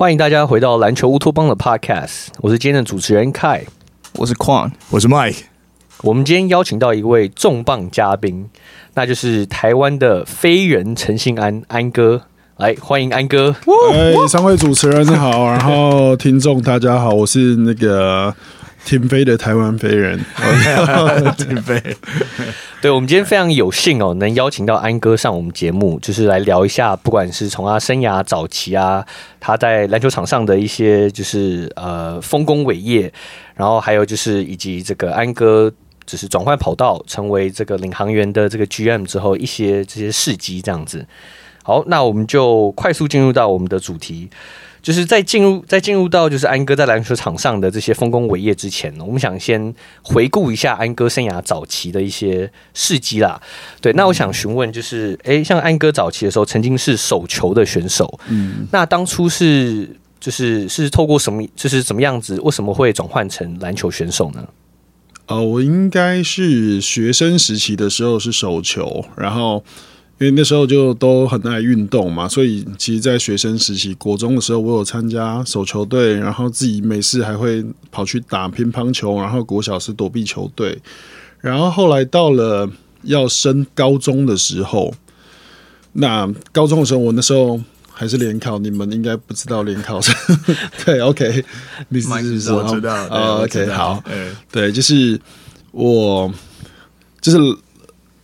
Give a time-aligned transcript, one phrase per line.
[0.00, 3.64] 欢迎大家回到篮球乌托邦的 Podcast，我是今天的主持人 Kai，
[4.14, 5.40] 我是 Quan，我是 Mike。
[6.00, 8.48] 我们今天邀请到一位重磅嘉宾，
[8.94, 12.22] 那就是台湾的飞人陈信安安哥，
[12.56, 13.54] 来欢迎安哥。
[13.92, 18.34] 哎，三位主持人好，然后听众大家好，我是那个。
[18.82, 20.18] 停飞的台湾飞人，
[21.36, 21.78] 停飞。
[22.82, 29.06] 对，我们今天非常有幸哦，能邀请到安哥上我们节目，就是来聊一下，不管是从他生涯早期啊，
[29.38, 33.12] 他在篮球场上的一些就是呃丰功伟业，
[33.54, 35.70] 然后还有就是以及这个安哥
[36.06, 41.06] 只是转换跑道成为这个领航员的这个 GM 之后一些这些事迹这样子。
[41.62, 44.30] 好，那我们就快速进入到我们的主题。
[44.82, 53.40] 就是在进入在进入到就是安哥在篮球场上的这些丰功伟业之前呢，我们想先回顾一下安哥生涯早期的一些事迹啦。
[53.80, 64.48] 对，那我想询问就是，哎、欸，像安哥早期的时候曾经是手球的选手，嗯，那当初是就是是透过什么，就是怎么样子，为什么会转换成篮球选手呢？
[65.26, 69.62] 呃，我应该是学生时期的时候是手球，然后。
[70.20, 80.78] 因为那时候就都很爱运动嘛，所以其实，在学生时期，国中的时候，我有参加手球队，然后自己没事还会跑去打乒乓球，然后国小是躲避球队，
[81.40, 82.68] 然后后来到了
[83.04, 84.92] 要升高中的时候，
[85.94, 87.58] 那高中的时候，我那时候
[87.90, 90.12] 还是联考，你们应该不知道联考是？
[90.84, 91.42] 对，OK，
[91.88, 92.10] 你是
[92.52, 93.06] 我知道
[93.40, 94.04] ，OK，好，
[94.52, 95.18] 对，就是
[95.70, 96.30] 我，
[97.22, 97.38] 就是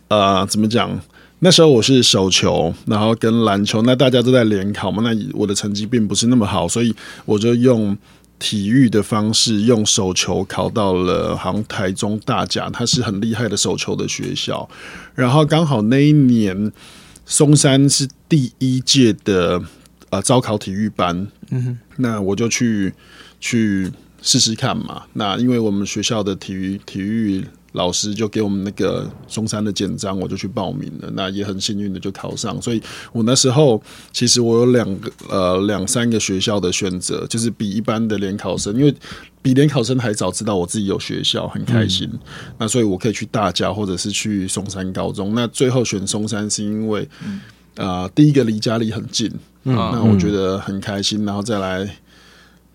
[0.09, 0.91] 呃，怎么讲？
[1.39, 6.91] 那时候我是手球，然后跟篮球，那大家都在联考嘛，那我的成绩并不是那么好，所以
[7.25, 7.95] 我就用
[8.39, 14.67] 体育的方式，用手球考到了好像台中大甲，它是很厉害的手球的学校。
[15.13, 16.71] 然后刚好那一年
[17.27, 19.61] 松山是第一届的
[20.09, 22.91] 呃招考体育班，嗯哼，那我就去
[23.39, 23.91] 去
[24.23, 25.03] 试试看嘛。
[25.13, 27.45] 那因为我们学校的体育体育。
[27.77, 31.09] 老师就给我们那个松山的简章，我就去报名了。
[31.13, 32.81] 那也很幸运的就考上，所以
[33.13, 33.79] 我那时候
[34.11, 38.91] 其实我有两个呃两三个学校的选择，就是比一般的联考生，因为
[39.43, 42.09] 比联考生还早知道我自己有学校，很开心。
[42.11, 42.19] 嗯、
[42.57, 45.35] 那所以我可以去大家或者是去松山高中。
[45.35, 47.07] 那最后选松山是因为
[47.75, 49.31] 啊、呃，第一个离家里很近，
[49.65, 51.23] 嗯，那我觉得很开心。
[51.23, 51.87] 然后再来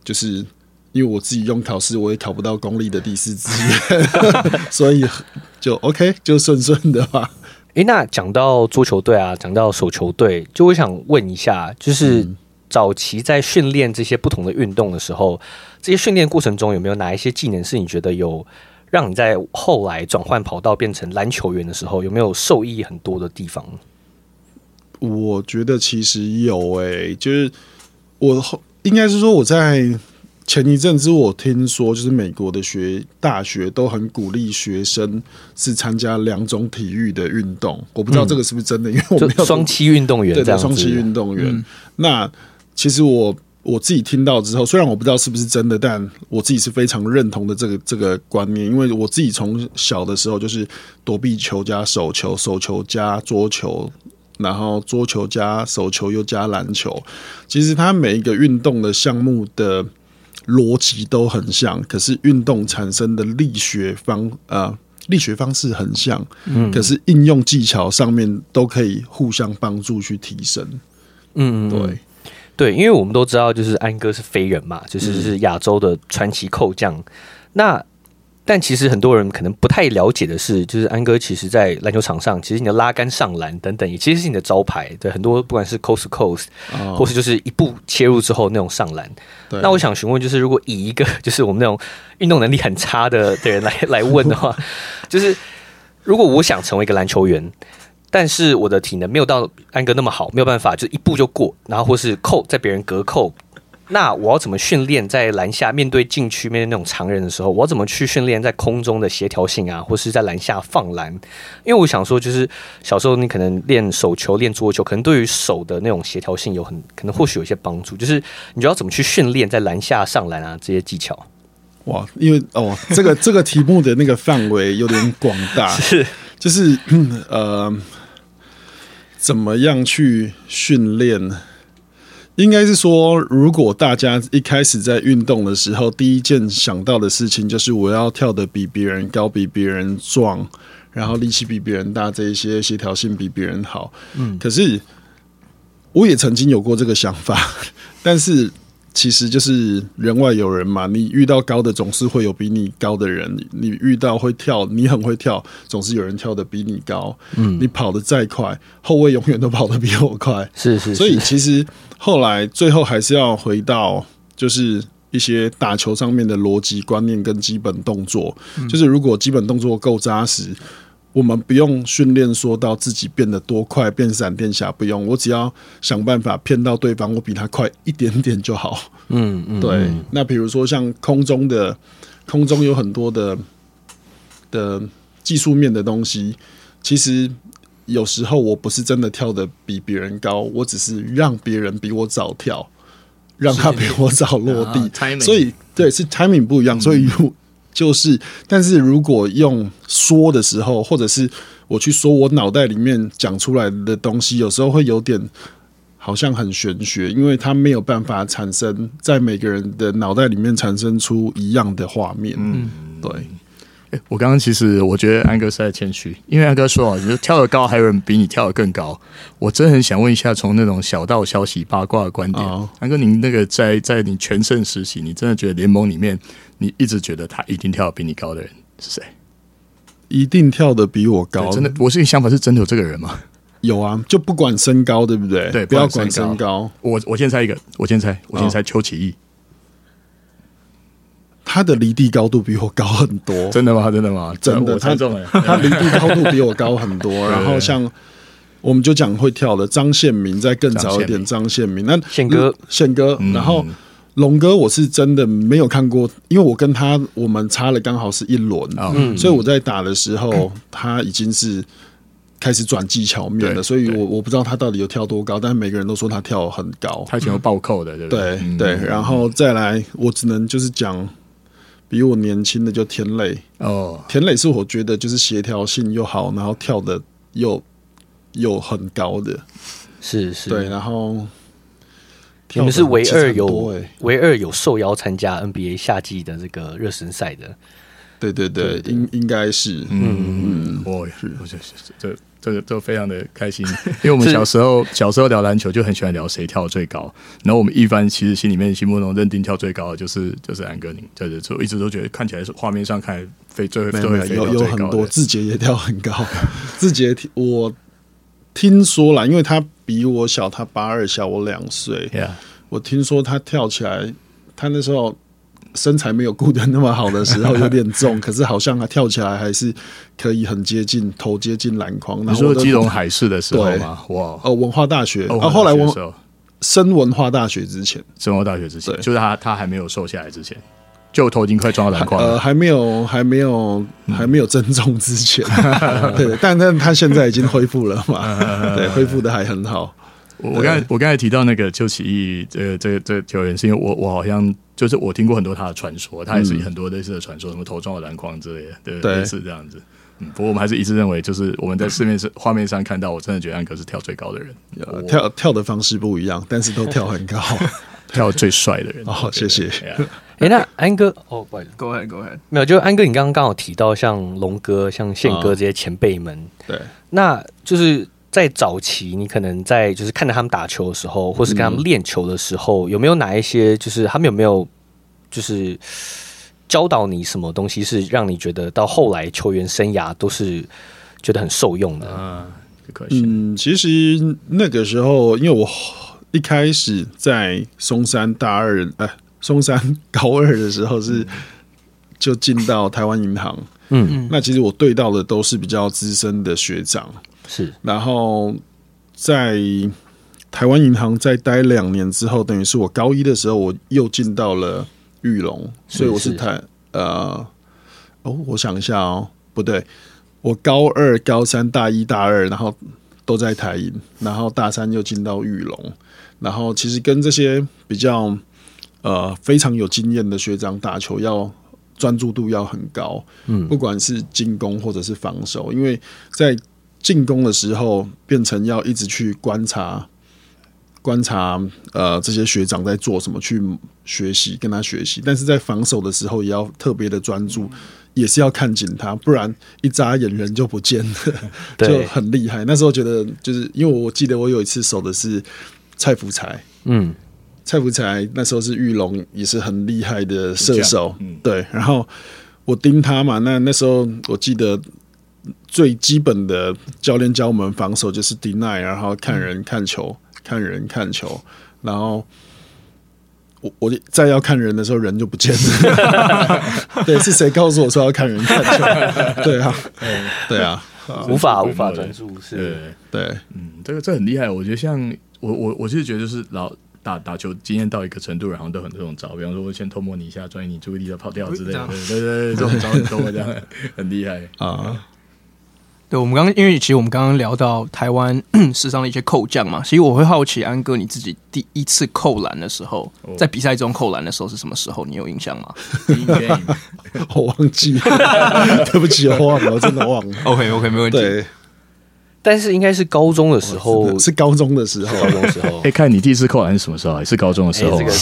[0.05, 0.47] 就是。
[0.93, 5.03] 因为我自己用考试，我也考不到公立的第四志愿， 所以
[5.59, 7.31] 就 OK，就顺顺的吧。
[7.75, 12.29] 诶、欸，那讲到桌球队啊，讲到手球队，就我想问一下，就是
[12.69, 15.41] 早期在训练这些不同的运动的时候，
[15.81, 18.47] 这些训练过程中有没有哪一些技能是你觉得有
[18.91, 23.65] 让你在后来转换跑道变成篮球员的时候，有没有受益很多的地方？
[24.99, 27.51] 我觉得其实有诶、欸，就是
[28.19, 29.99] 我后应该是说我在。
[30.45, 35.23] 前一阵子我听说，就是美国的学大学都很鼓励学生
[35.55, 37.83] 是参加两种体育的运动。
[37.93, 41.47] 我不知道这个是不是真的，嗯、因为我没有双栖运动员，对的，双栖运动员。
[41.47, 41.65] 嗯、
[41.97, 42.31] 那
[42.75, 50.67] 其实我我自己听到之后，虽然我不知道是不是真的，但我自己是非常认同的这个这个观念，因为我自己从小的时候就是
[51.05, 53.91] 躲避球加手球，手球加桌球，
[54.39, 57.03] 然后桌球加手球又加篮球。
[57.47, 59.87] 其实它每一个运动的项目的。
[60.47, 64.77] 逻辑都很像，可是运动产生的力学方呃
[65.09, 70.67] 力学方式很像，嗯，可是应用技巧上面都可以互相帮助去提升。
[71.35, 71.99] 嗯，对
[72.57, 76.95] 对，因为我们都知道，就是安哥是飞人嘛，就是是亚洲的传奇扣将。
[76.95, 77.05] 嗯、
[77.55, 77.85] 那
[78.45, 84.91] 但其实很多人可能不太了解的是，就是安哥其实，在篮球场上，其实你的拉杆上篮等等，也其实是你的招牌。
[84.99, 89.09] 对，很多不管是 coast to coast，、哦、或是就是一步切入之后那种上篮。
[89.51, 91.79] 那我想询问，就是如果以一个就是我们那种
[92.19, 94.57] 运动能力很差的的人来来问的话，
[95.09, 95.37] 就是
[96.03, 97.53] 如果我想成为一个篮球员，
[98.11, 103.33] 但是我的体能没有到安哥那么好，没有办法就一步就过，然后或是扣在别人隔扣。
[103.89, 111.13] 那我要怎么训练在篮下面对禁区面对那种常人的时候，我要怎么去训练在空中的协调性啊，或是在篮下放篮？
[111.65, 112.49] 因为我想说，就是
[112.83, 117.97] 小时候你可能练手球、练桌球，可能对于手的那种协调性有很可能或许有一些帮助。
[117.97, 118.23] 就是
[118.55, 121.27] 你就要怎么去训练在篮下上篮啊这些技巧？
[121.85, 126.07] 哇，因为哦，这个这个题目的那个范围有点广大，是
[126.39, 126.79] 就是
[127.29, 127.71] 呃，
[129.19, 131.31] 怎么样去训练？
[132.37, 140.47] 应该是说，如果大家一开始在运动的时候，第一件想到的事情就是我要跳得比别人高，比别人壮，
[140.91, 143.93] 然后力气比别人大，这一些协调性比别人好。
[144.15, 144.81] 嗯，可是
[145.93, 147.39] 我也曾经有过这个想法，
[148.03, 148.51] 但是。
[148.95, 157.17] 其实就是人外有人嘛，你遇到高的总是会有比你高的人，你遇到会跳，你很会跳，总是有人跳得比你高。
[157.37, 160.49] 嗯，你跑得再快，后卫永远都跑得比我快。
[160.55, 161.65] 是是是，所以其实
[161.99, 164.05] 后来最后还是要回到
[164.37, 170.55] 就是一些打球上面的逻辑观念跟基本动作，嗯，就是如果基本动作够扎实。
[171.13, 178.79] 我们不用训练说到自己变得多快，变闪电侠不用，我只要想办法骗到对方，我比他快一点点就好。
[179.09, 179.91] 嗯嗯，对。
[180.11, 181.77] 那比如说像空中的，
[182.27, 183.37] 空中有很多的
[184.51, 184.83] 的
[185.23, 186.35] 技术面的东西，
[186.83, 187.31] 其实
[187.85, 192.67] 有时候我不是真的跳的比别人高，我只是让别人比我早跳，
[193.37, 194.91] 让他比我早落地。
[195.21, 197.07] 所以对，是 timing 不一样，所以。
[197.73, 201.31] 就是，但是如果用说的时候，或者是
[201.69, 205.21] 我去说我脑袋里面讲出来的东西，有时候会有点
[205.97, 212.35] 好像很玄学，因为它没有办法产生在每个人的脑袋里面产生出一样的画面。
[212.39, 212.69] 嗯，
[213.01, 213.11] 对。
[213.93, 218.99] 欸、我刚刚其实我觉得安哥是在谦虚，因为安哥说啊，你说跳得高还有人比你跳得更高。
[219.39, 226.19] 我真的很想问一下，从那种小道消息八卦的观点，哦、安哥，您那个在在你全盛时期，你真的觉得联盟里面，
[226.63, 228.49] 你一直觉得他一定跳得比你高的人
[228.79, 229.03] 是谁？
[230.09, 231.51] 一定跳得比我高？
[231.51, 233.19] 真的，我是你想法是真的有这个人吗？
[233.63, 235.51] 有啊，就不管身高，对不对？
[235.51, 236.71] 对，不要管身高。
[236.81, 239.15] 我我先猜一个，我先猜，我先猜邱启义。
[241.45, 243.91] 他的离地高度比我高很多，真的吗？
[243.91, 244.35] 真的吗？
[244.41, 244.95] 真的，他
[245.41, 247.13] 他离地高度比我高很多。
[247.31, 247.91] 然后像
[248.61, 253.65] 我们就讲会跳的张宪民，再更早一点张宪民，那宪哥宪哥，然后
[254.15, 261.65] 龙哥，我是真的没有看过，因为我跟他我们差了刚好是一轮，嗯，所以我在打的时候他已经是
[262.39, 268.39] 开始转技巧面了，所以我我不知道他到底有跳多高，但是每个人都说他跳很高，他以前有暴扣的，对不对？
[268.59, 271.09] 对对，然后再来，我只能就是讲。
[271.89, 276.99] 比我年轻的就田磊哦，田磊是我觉得就是协调性又好，然后跳的
[277.35, 277.63] 又
[278.33, 279.39] 又很高的，
[280.01, 281.27] 是是，对，然后
[282.55, 283.47] 你们是唯二有
[284.01, 287.55] 唯二有受邀参加 NBA 夏季的这个热身赛的，
[288.21, 292.17] 对对对，应应该是，嗯嗯，我也是，我就是这。
[292.45, 293.65] 这个都非常的开心，
[294.03, 297.03] 因为我们小时候小时候聊篮球就很喜欢聊谁跳最高，
[297.45, 306.27] 然后我们一般其实心里面心目中认定跳最高的就是就是安格宁，对对，就一直都觉得看起来是画面上看飞最会飞最有有很多志杰也跳很高，
[306.81, 307.73] 志杰我
[308.55, 312.11] 听说了，因为他比我小，他八二小我两岁.
[312.69, 314.13] 我听说他跳起来，
[314.57, 315.17] 他那时候。
[315.75, 319.73] 身材没有顾得那么好的时候有点重， 可是好像他跳起来还是
[320.19, 322.21] 可以很接近头接近篮筐。
[322.27, 323.99] 你说基隆海事的时候吗？
[324.11, 326.15] 哇哦，文化大学，啊后后来我
[326.61, 330.55] 升文化大学之前，升文化大学之前，就是他他还没有瘦下来之前，
[331.13, 332.33] 就头已经快撞到篮筐了。
[332.33, 335.45] 呃，还没有还没有还没有增重之前，
[336.17, 338.37] 对，但但他现在已经恢复了嘛，
[338.75, 339.95] 对，恢复的还很好。
[340.39, 344.55] 我刚才我刚才提到那个邱启义，这个这个这个球员，是因为我我好像。
[344.75, 349.81] 就是我听过很多他的传说，他也是很多类似的传说，什么头撞到篮筐之类的，对，对，类似这样子。
[350.19, 354.53] 嗯，不过我们还是一致认为，就是我们在市面上画面上看到，我真的觉得安哥是跳最高的人，
[355.07, 357.39] 跳跳的方式不一样，但是都跳很高，
[358.09, 359.05] 跳最帅的人。
[359.07, 359.71] 哦，谢谢。
[360.43, 362.39] 哎，那 安哥，哦，不好意思，Go ahead，Go ahead。
[362.51, 366.79] 没有，就安哥，你刚刚刚好提到像龙哥、像宪哥这些前辈们，对，
[367.11, 368.07] 那就是。
[368.33, 374.67] 在早期，你可能在就是看着他们打球的时候，或是跟他们练球的时候，嗯、有没有哪一些就是他们有没有
[375.31, 375.79] 就是
[376.67, 380.65] 教导你什么东西，是让你觉得到后来球员生涯都是
[381.21, 382.09] 觉得很受用的？
[382.09, 382.47] 啊，
[383.11, 383.89] 嗯，其实
[384.49, 385.69] 那个时候，因为我
[386.31, 389.11] 一开始在松山大二，哎、呃，
[389.43, 391.27] 松山高二的时候是
[392.19, 393.59] 就进到台湾银行，
[393.91, 397.13] 嗯，那其实我对到的都是比较资深的学长，
[397.47, 398.55] 是，然后
[399.15, 399.61] 在。
[400.55, 404.87] 台湾银行再待两年之后，等于是我高一的时候，我又进到了
[405.23, 407.47] 裕隆，所以我是台呃
[408.21, 409.83] 哦，我想一下哦，不对，
[410.43, 412.77] 我高二、高三、大一、大二，然后
[413.25, 415.93] 都在台银，然后大三又进到裕隆，
[416.39, 418.37] 然后其实跟这些比较
[419.03, 421.53] 呃非常有经验的学长打球，要
[421.97, 426.01] 专注度要很高，嗯，不管是进攻或者是防守，因为
[426.33, 426.57] 在
[427.01, 430.09] 进攻的时候变成要一直去观察。
[431.05, 431.61] 观察
[431.95, 433.61] 呃这些学长在做什么，去
[434.05, 437.69] 学习跟他学习，但是在防守的时候也要特别的专注，
[438.15, 441.15] 也是要看紧他，不然一眨眼人就不见了，
[441.79, 442.65] 就很厉害。
[442.67, 445.43] 那时候觉得就是因为我记得我有一次守的是
[445.97, 447.13] 蔡福才，嗯，
[447.65, 452.07] 蔡福才那时候是玉龙也是很厉害的射手，嗯，对，然后
[452.65, 454.81] 我盯他嘛，那那时候我记得
[455.67, 460.17] 最基本的教练教我们防守就是 deny，然后看人看球。
[460.45, 461.41] 看人看球，
[461.83, 462.27] 然后
[463.61, 466.61] 我我再要看人的时候，人就不见了。
[467.07, 468.85] 对，是谁告诉我说要看人看球？
[469.45, 469.73] 对啊，
[470.49, 470.85] 对啊，
[471.31, 473.23] 无法无法专注，是，对，
[473.55, 474.51] 嗯，这个这很厉害。
[474.51, 474.99] 我觉得像
[475.39, 483.49] 我我我就是觉得就是老打打球经验到一个程度，然后都很这种招，比方说我先偷摸你一下，转移你注意力的跑掉之类的，对对对，这种招很多，这样
[483.97, 485.05] 很厉害啊。
[486.09, 488.43] 对，我们刚刚因为其实我们刚刚聊到台湾
[488.75, 495.07] 史上的一些扣将嘛，其实我会好奇安哥你自己第一次扣篮的时候，在比赛中扣篮的时候是什么时候？
[495.07, 495.75] 你有印象吗？
[497.35, 500.37] 我忘记了， 对不起，我忘了，我真的忘了。
[500.45, 501.19] OK OK，没问题。
[502.43, 502.53] 对。
[502.53, 505.81] 但是应该是高中的时候，是高中的时候，高中的时候。
[505.85, 507.15] 哎，看你第一次扣篮是什么时候？
[507.15, 507.97] 还是高中的时候？
[507.99, 508.13] 这个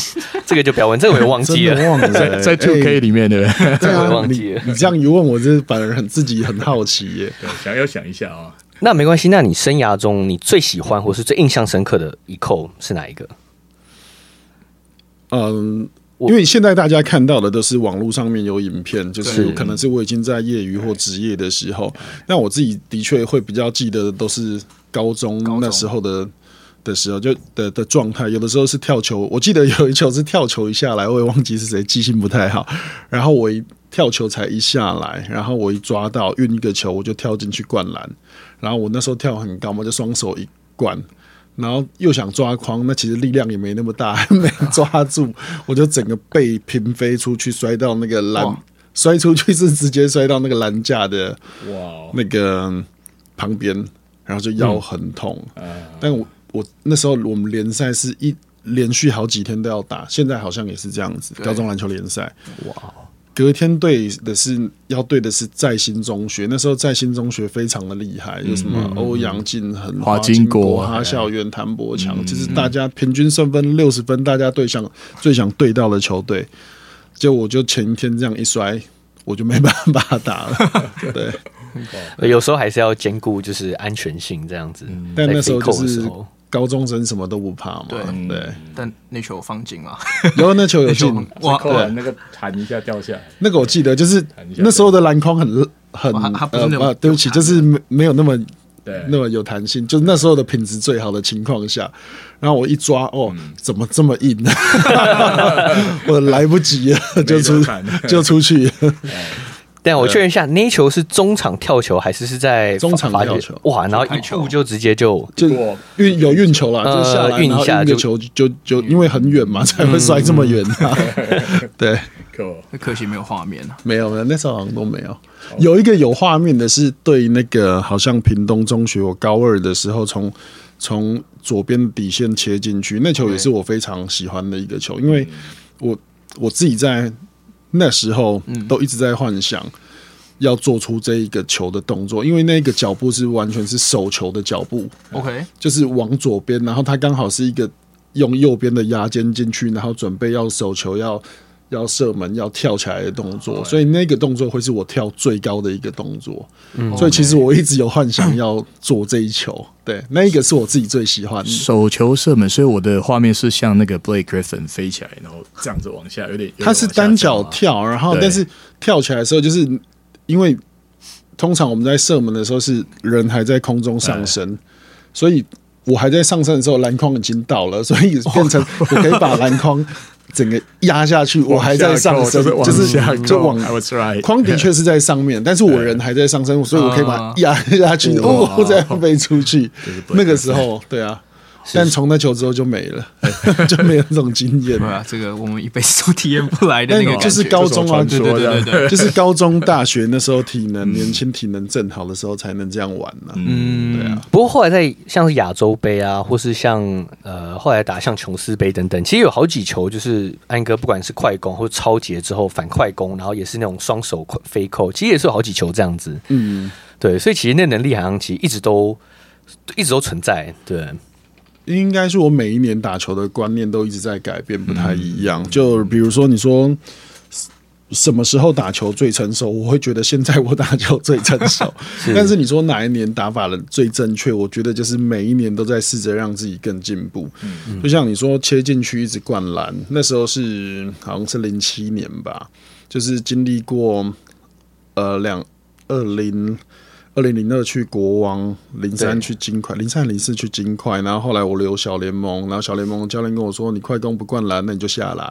[0.47, 3.77] 这个就不要问，这个我也忘记了，忘了，在 Two K 里面对不对？
[3.79, 4.63] 这个我也忘记了。
[4.67, 7.33] 你这样一问，我这反而很自己很好奇耶。
[7.41, 8.55] 对，想要想一下啊。
[8.81, 13.29] 那没关系，那你生涯中你最喜欢或是最印象深刻的一扣是哪一个？
[15.31, 15.89] 嗯。
[16.29, 21.93] 因为现在大家看到的都是网络上面有影片，就是可能是我已经在业余或职业的时候，
[22.27, 24.61] 那我自己的确会比较记得的都是
[24.91, 26.29] 高中那时候的
[26.85, 28.29] 的时候就的的状态。
[28.29, 32.67] 有的时候是跳球，我记得有一球是跳球一下来，我也忘记是谁，记性不太好。
[33.09, 38.11] 然后我一跳球才一下来，然后我一抓到运一个球，我就跳进去灌篮。
[38.61, 40.47] 然后我那时候跳很高嘛，就双手一
[40.77, 41.03] 灌。
[41.61, 45.33] 然后又想抓框，那其实力量也没那么大， 没抓住，
[45.67, 48.57] 我就整个背平飞出去，摔到那个篮，
[48.95, 51.31] 摔出去是直接摔到那个篮架的
[51.69, 52.83] 哇，那个
[53.37, 53.75] 旁边，
[54.25, 55.41] 然后就腰很痛。
[56.01, 62.33] 但我我那时候我们联赛是一连续好几天都要打，现在好像也是这样子，高中篮球联赛。
[62.67, 62.75] 哇。
[63.41, 74.85] 隔天对的是要对的是在新中学，那时候在新中学非常的厉害，有什么欧阳靖恒、华金国、哈校园、谭博强，就是大家平均胜分六十分，大家对想
[75.23, 76.47] 最想对到的球队。
[77.15, 78.79] 就我就前一天这样一摔，
[79.25, 80.57] 我就没办法打了。
[82.19, 84.87] 对，有时候还是要兼顾就是安全性这样子。
[85.17, 86.07] 但那时候就是。
[86.51, 87.87] 高中生什么都不怕嘛？
[87.89, 88.01] 对。
[88.29, 89.97] 对，但那球放进啊，
[90.37, 91.57] 然后那球有进，哇！
[91.63, 94.23] 对，那个弹一下掉下来，那个我记得，就是
[94.57, 96.13] 那时候的篮筐很很
[96.53, 98.37] 呃，对不起，就是没没有那么
[98.85, 99.05] 对。
[99.09, 101.91] 那么有弹性，就是那时候的品质最好的情况下，
[102.41, 104.37] 然后我一抓，哦，怎么这么硬？
[106.09, 107.63] 我来不及了，就出
[108.09, 108.71] 就出去。
[109.83, 113.59] 但我确认一下，那一球是中场跳球还是是在中场跳球？
[113.63, 115.49] 哇，然后一步就直接就就
[115.97, 120.63] 运有运球了，就下来运一下就球就就因为很远嘛，才会摔这么远。
[121.79, 121.99] 对，
[122.31, 125.17] 可可惜没有画面，没有没有，那时候好像都没有。
[125.59, 130.31] 有一个有画面的是对那个好像屏东中学，我高二的时候从
[130.79, 135.27] 从左边底线切进去，那球也是我非常喜欢的一个球，因为
[135.79, 135.97] 我
[136.39, 137.11] 我自己在。
[137.73, 139.65] 那时候都一直在幻想
[140.39, 144.89] 要做出这一个球的动作，因为那个脚步是完全是手球的脚步。
[145.13, 147.71] OK，就是往左边，然后他刚好是一个
[148.15, 151.23] 用右边的压肩进去，然后准备要手球要
[151.71, 156.47] 要射门、要跳起来的动作，所以那个动作会是我跳最高的一个动作。
[156.75, 159.65] 嗯，所以其实我一直有幻想要做这一球。
[159.85, 166.53] 对，那一个是我自己最喜欢的手球射门，所以我的画面是像那个 Blake Griffin 飞起来，然后这样子往下，有点。
[166.59, 168.47] 他是单脚跳，然后但是
[168.79, 169.67] 跳起来的时候，就是
[170.27, 170.57] 因为
[171.37, 174.59] 通常我们在射门的时候是人还在空中上升，
[175.15, 175.45] 所以
[175.85, 179.85] 我还在上升的时候，篮筐已经到了，所以变成我可以把篮筐。
[180.33, 182.87] 整个压下去，我还在上升，就是
[183.27, 183.59] 就往
[184.23, 189.71] 框的确是在上面，但是我人还在上升，所以我可以把它压下去，我再飞出去。
[190.09, 191.21] 那个时候，对啊。
[191.75, 193.07] 但从那球之后就没了，
[193.69, 194.79] 就没有那种经验。
[194.81, 203.33] 对啊，这个我们一辈子都体验不来的那个，就是高中啊，对对对对，就是高中、大学那时候体能 年轻、体能正好的时候才能这样玩呢。
[203.37, 204.21] 嗯，对啊。
[204.31, 206.83] 不过后来在像是亚洲杯啊，或是像
[207.23, 216.19] 呃后来打像琼斯杯等等，其实有好几球就是安哥不管是快攻或超节之后反快攻，然后也是那种双手飞扣，其实也是有好几球这样子。
[216.29, 218.97] 嗯，对，所以其实那能力好像其实一直都
[219.77, 220.53] 一直都存在。
[220.65, 220.89] 对。
[221.71, 225.49] 应该是我每一年打球的观念都一直在改变，不太一样。
[225.51, 226.77] 就比如说，你说
[227.91, 229.49] 什么时候打球最成熟？
[229.51, 231.73] 我会觉得现在我打球最成熟。
[232.15, 234.33] 但是你说哪一年打法的最正确？
[234.33, 237.29] 我觉得就是每一年都在试着让自己更进步。
[237.83, 242.49] 就像你说切进去一直灌篮，那时候是好像是零七年吧，
[242.89, 244.13] 就是经历过
[244.95, 245.45] 呃两
[245.89, 246.59] 二零。
[247.15, 255.27] 二零零二去国王，零三去金块，零三零四去金块，然后后来我留小联盟，然后小联盟教练跟我说：“你快攻不灌篮，那你就下来；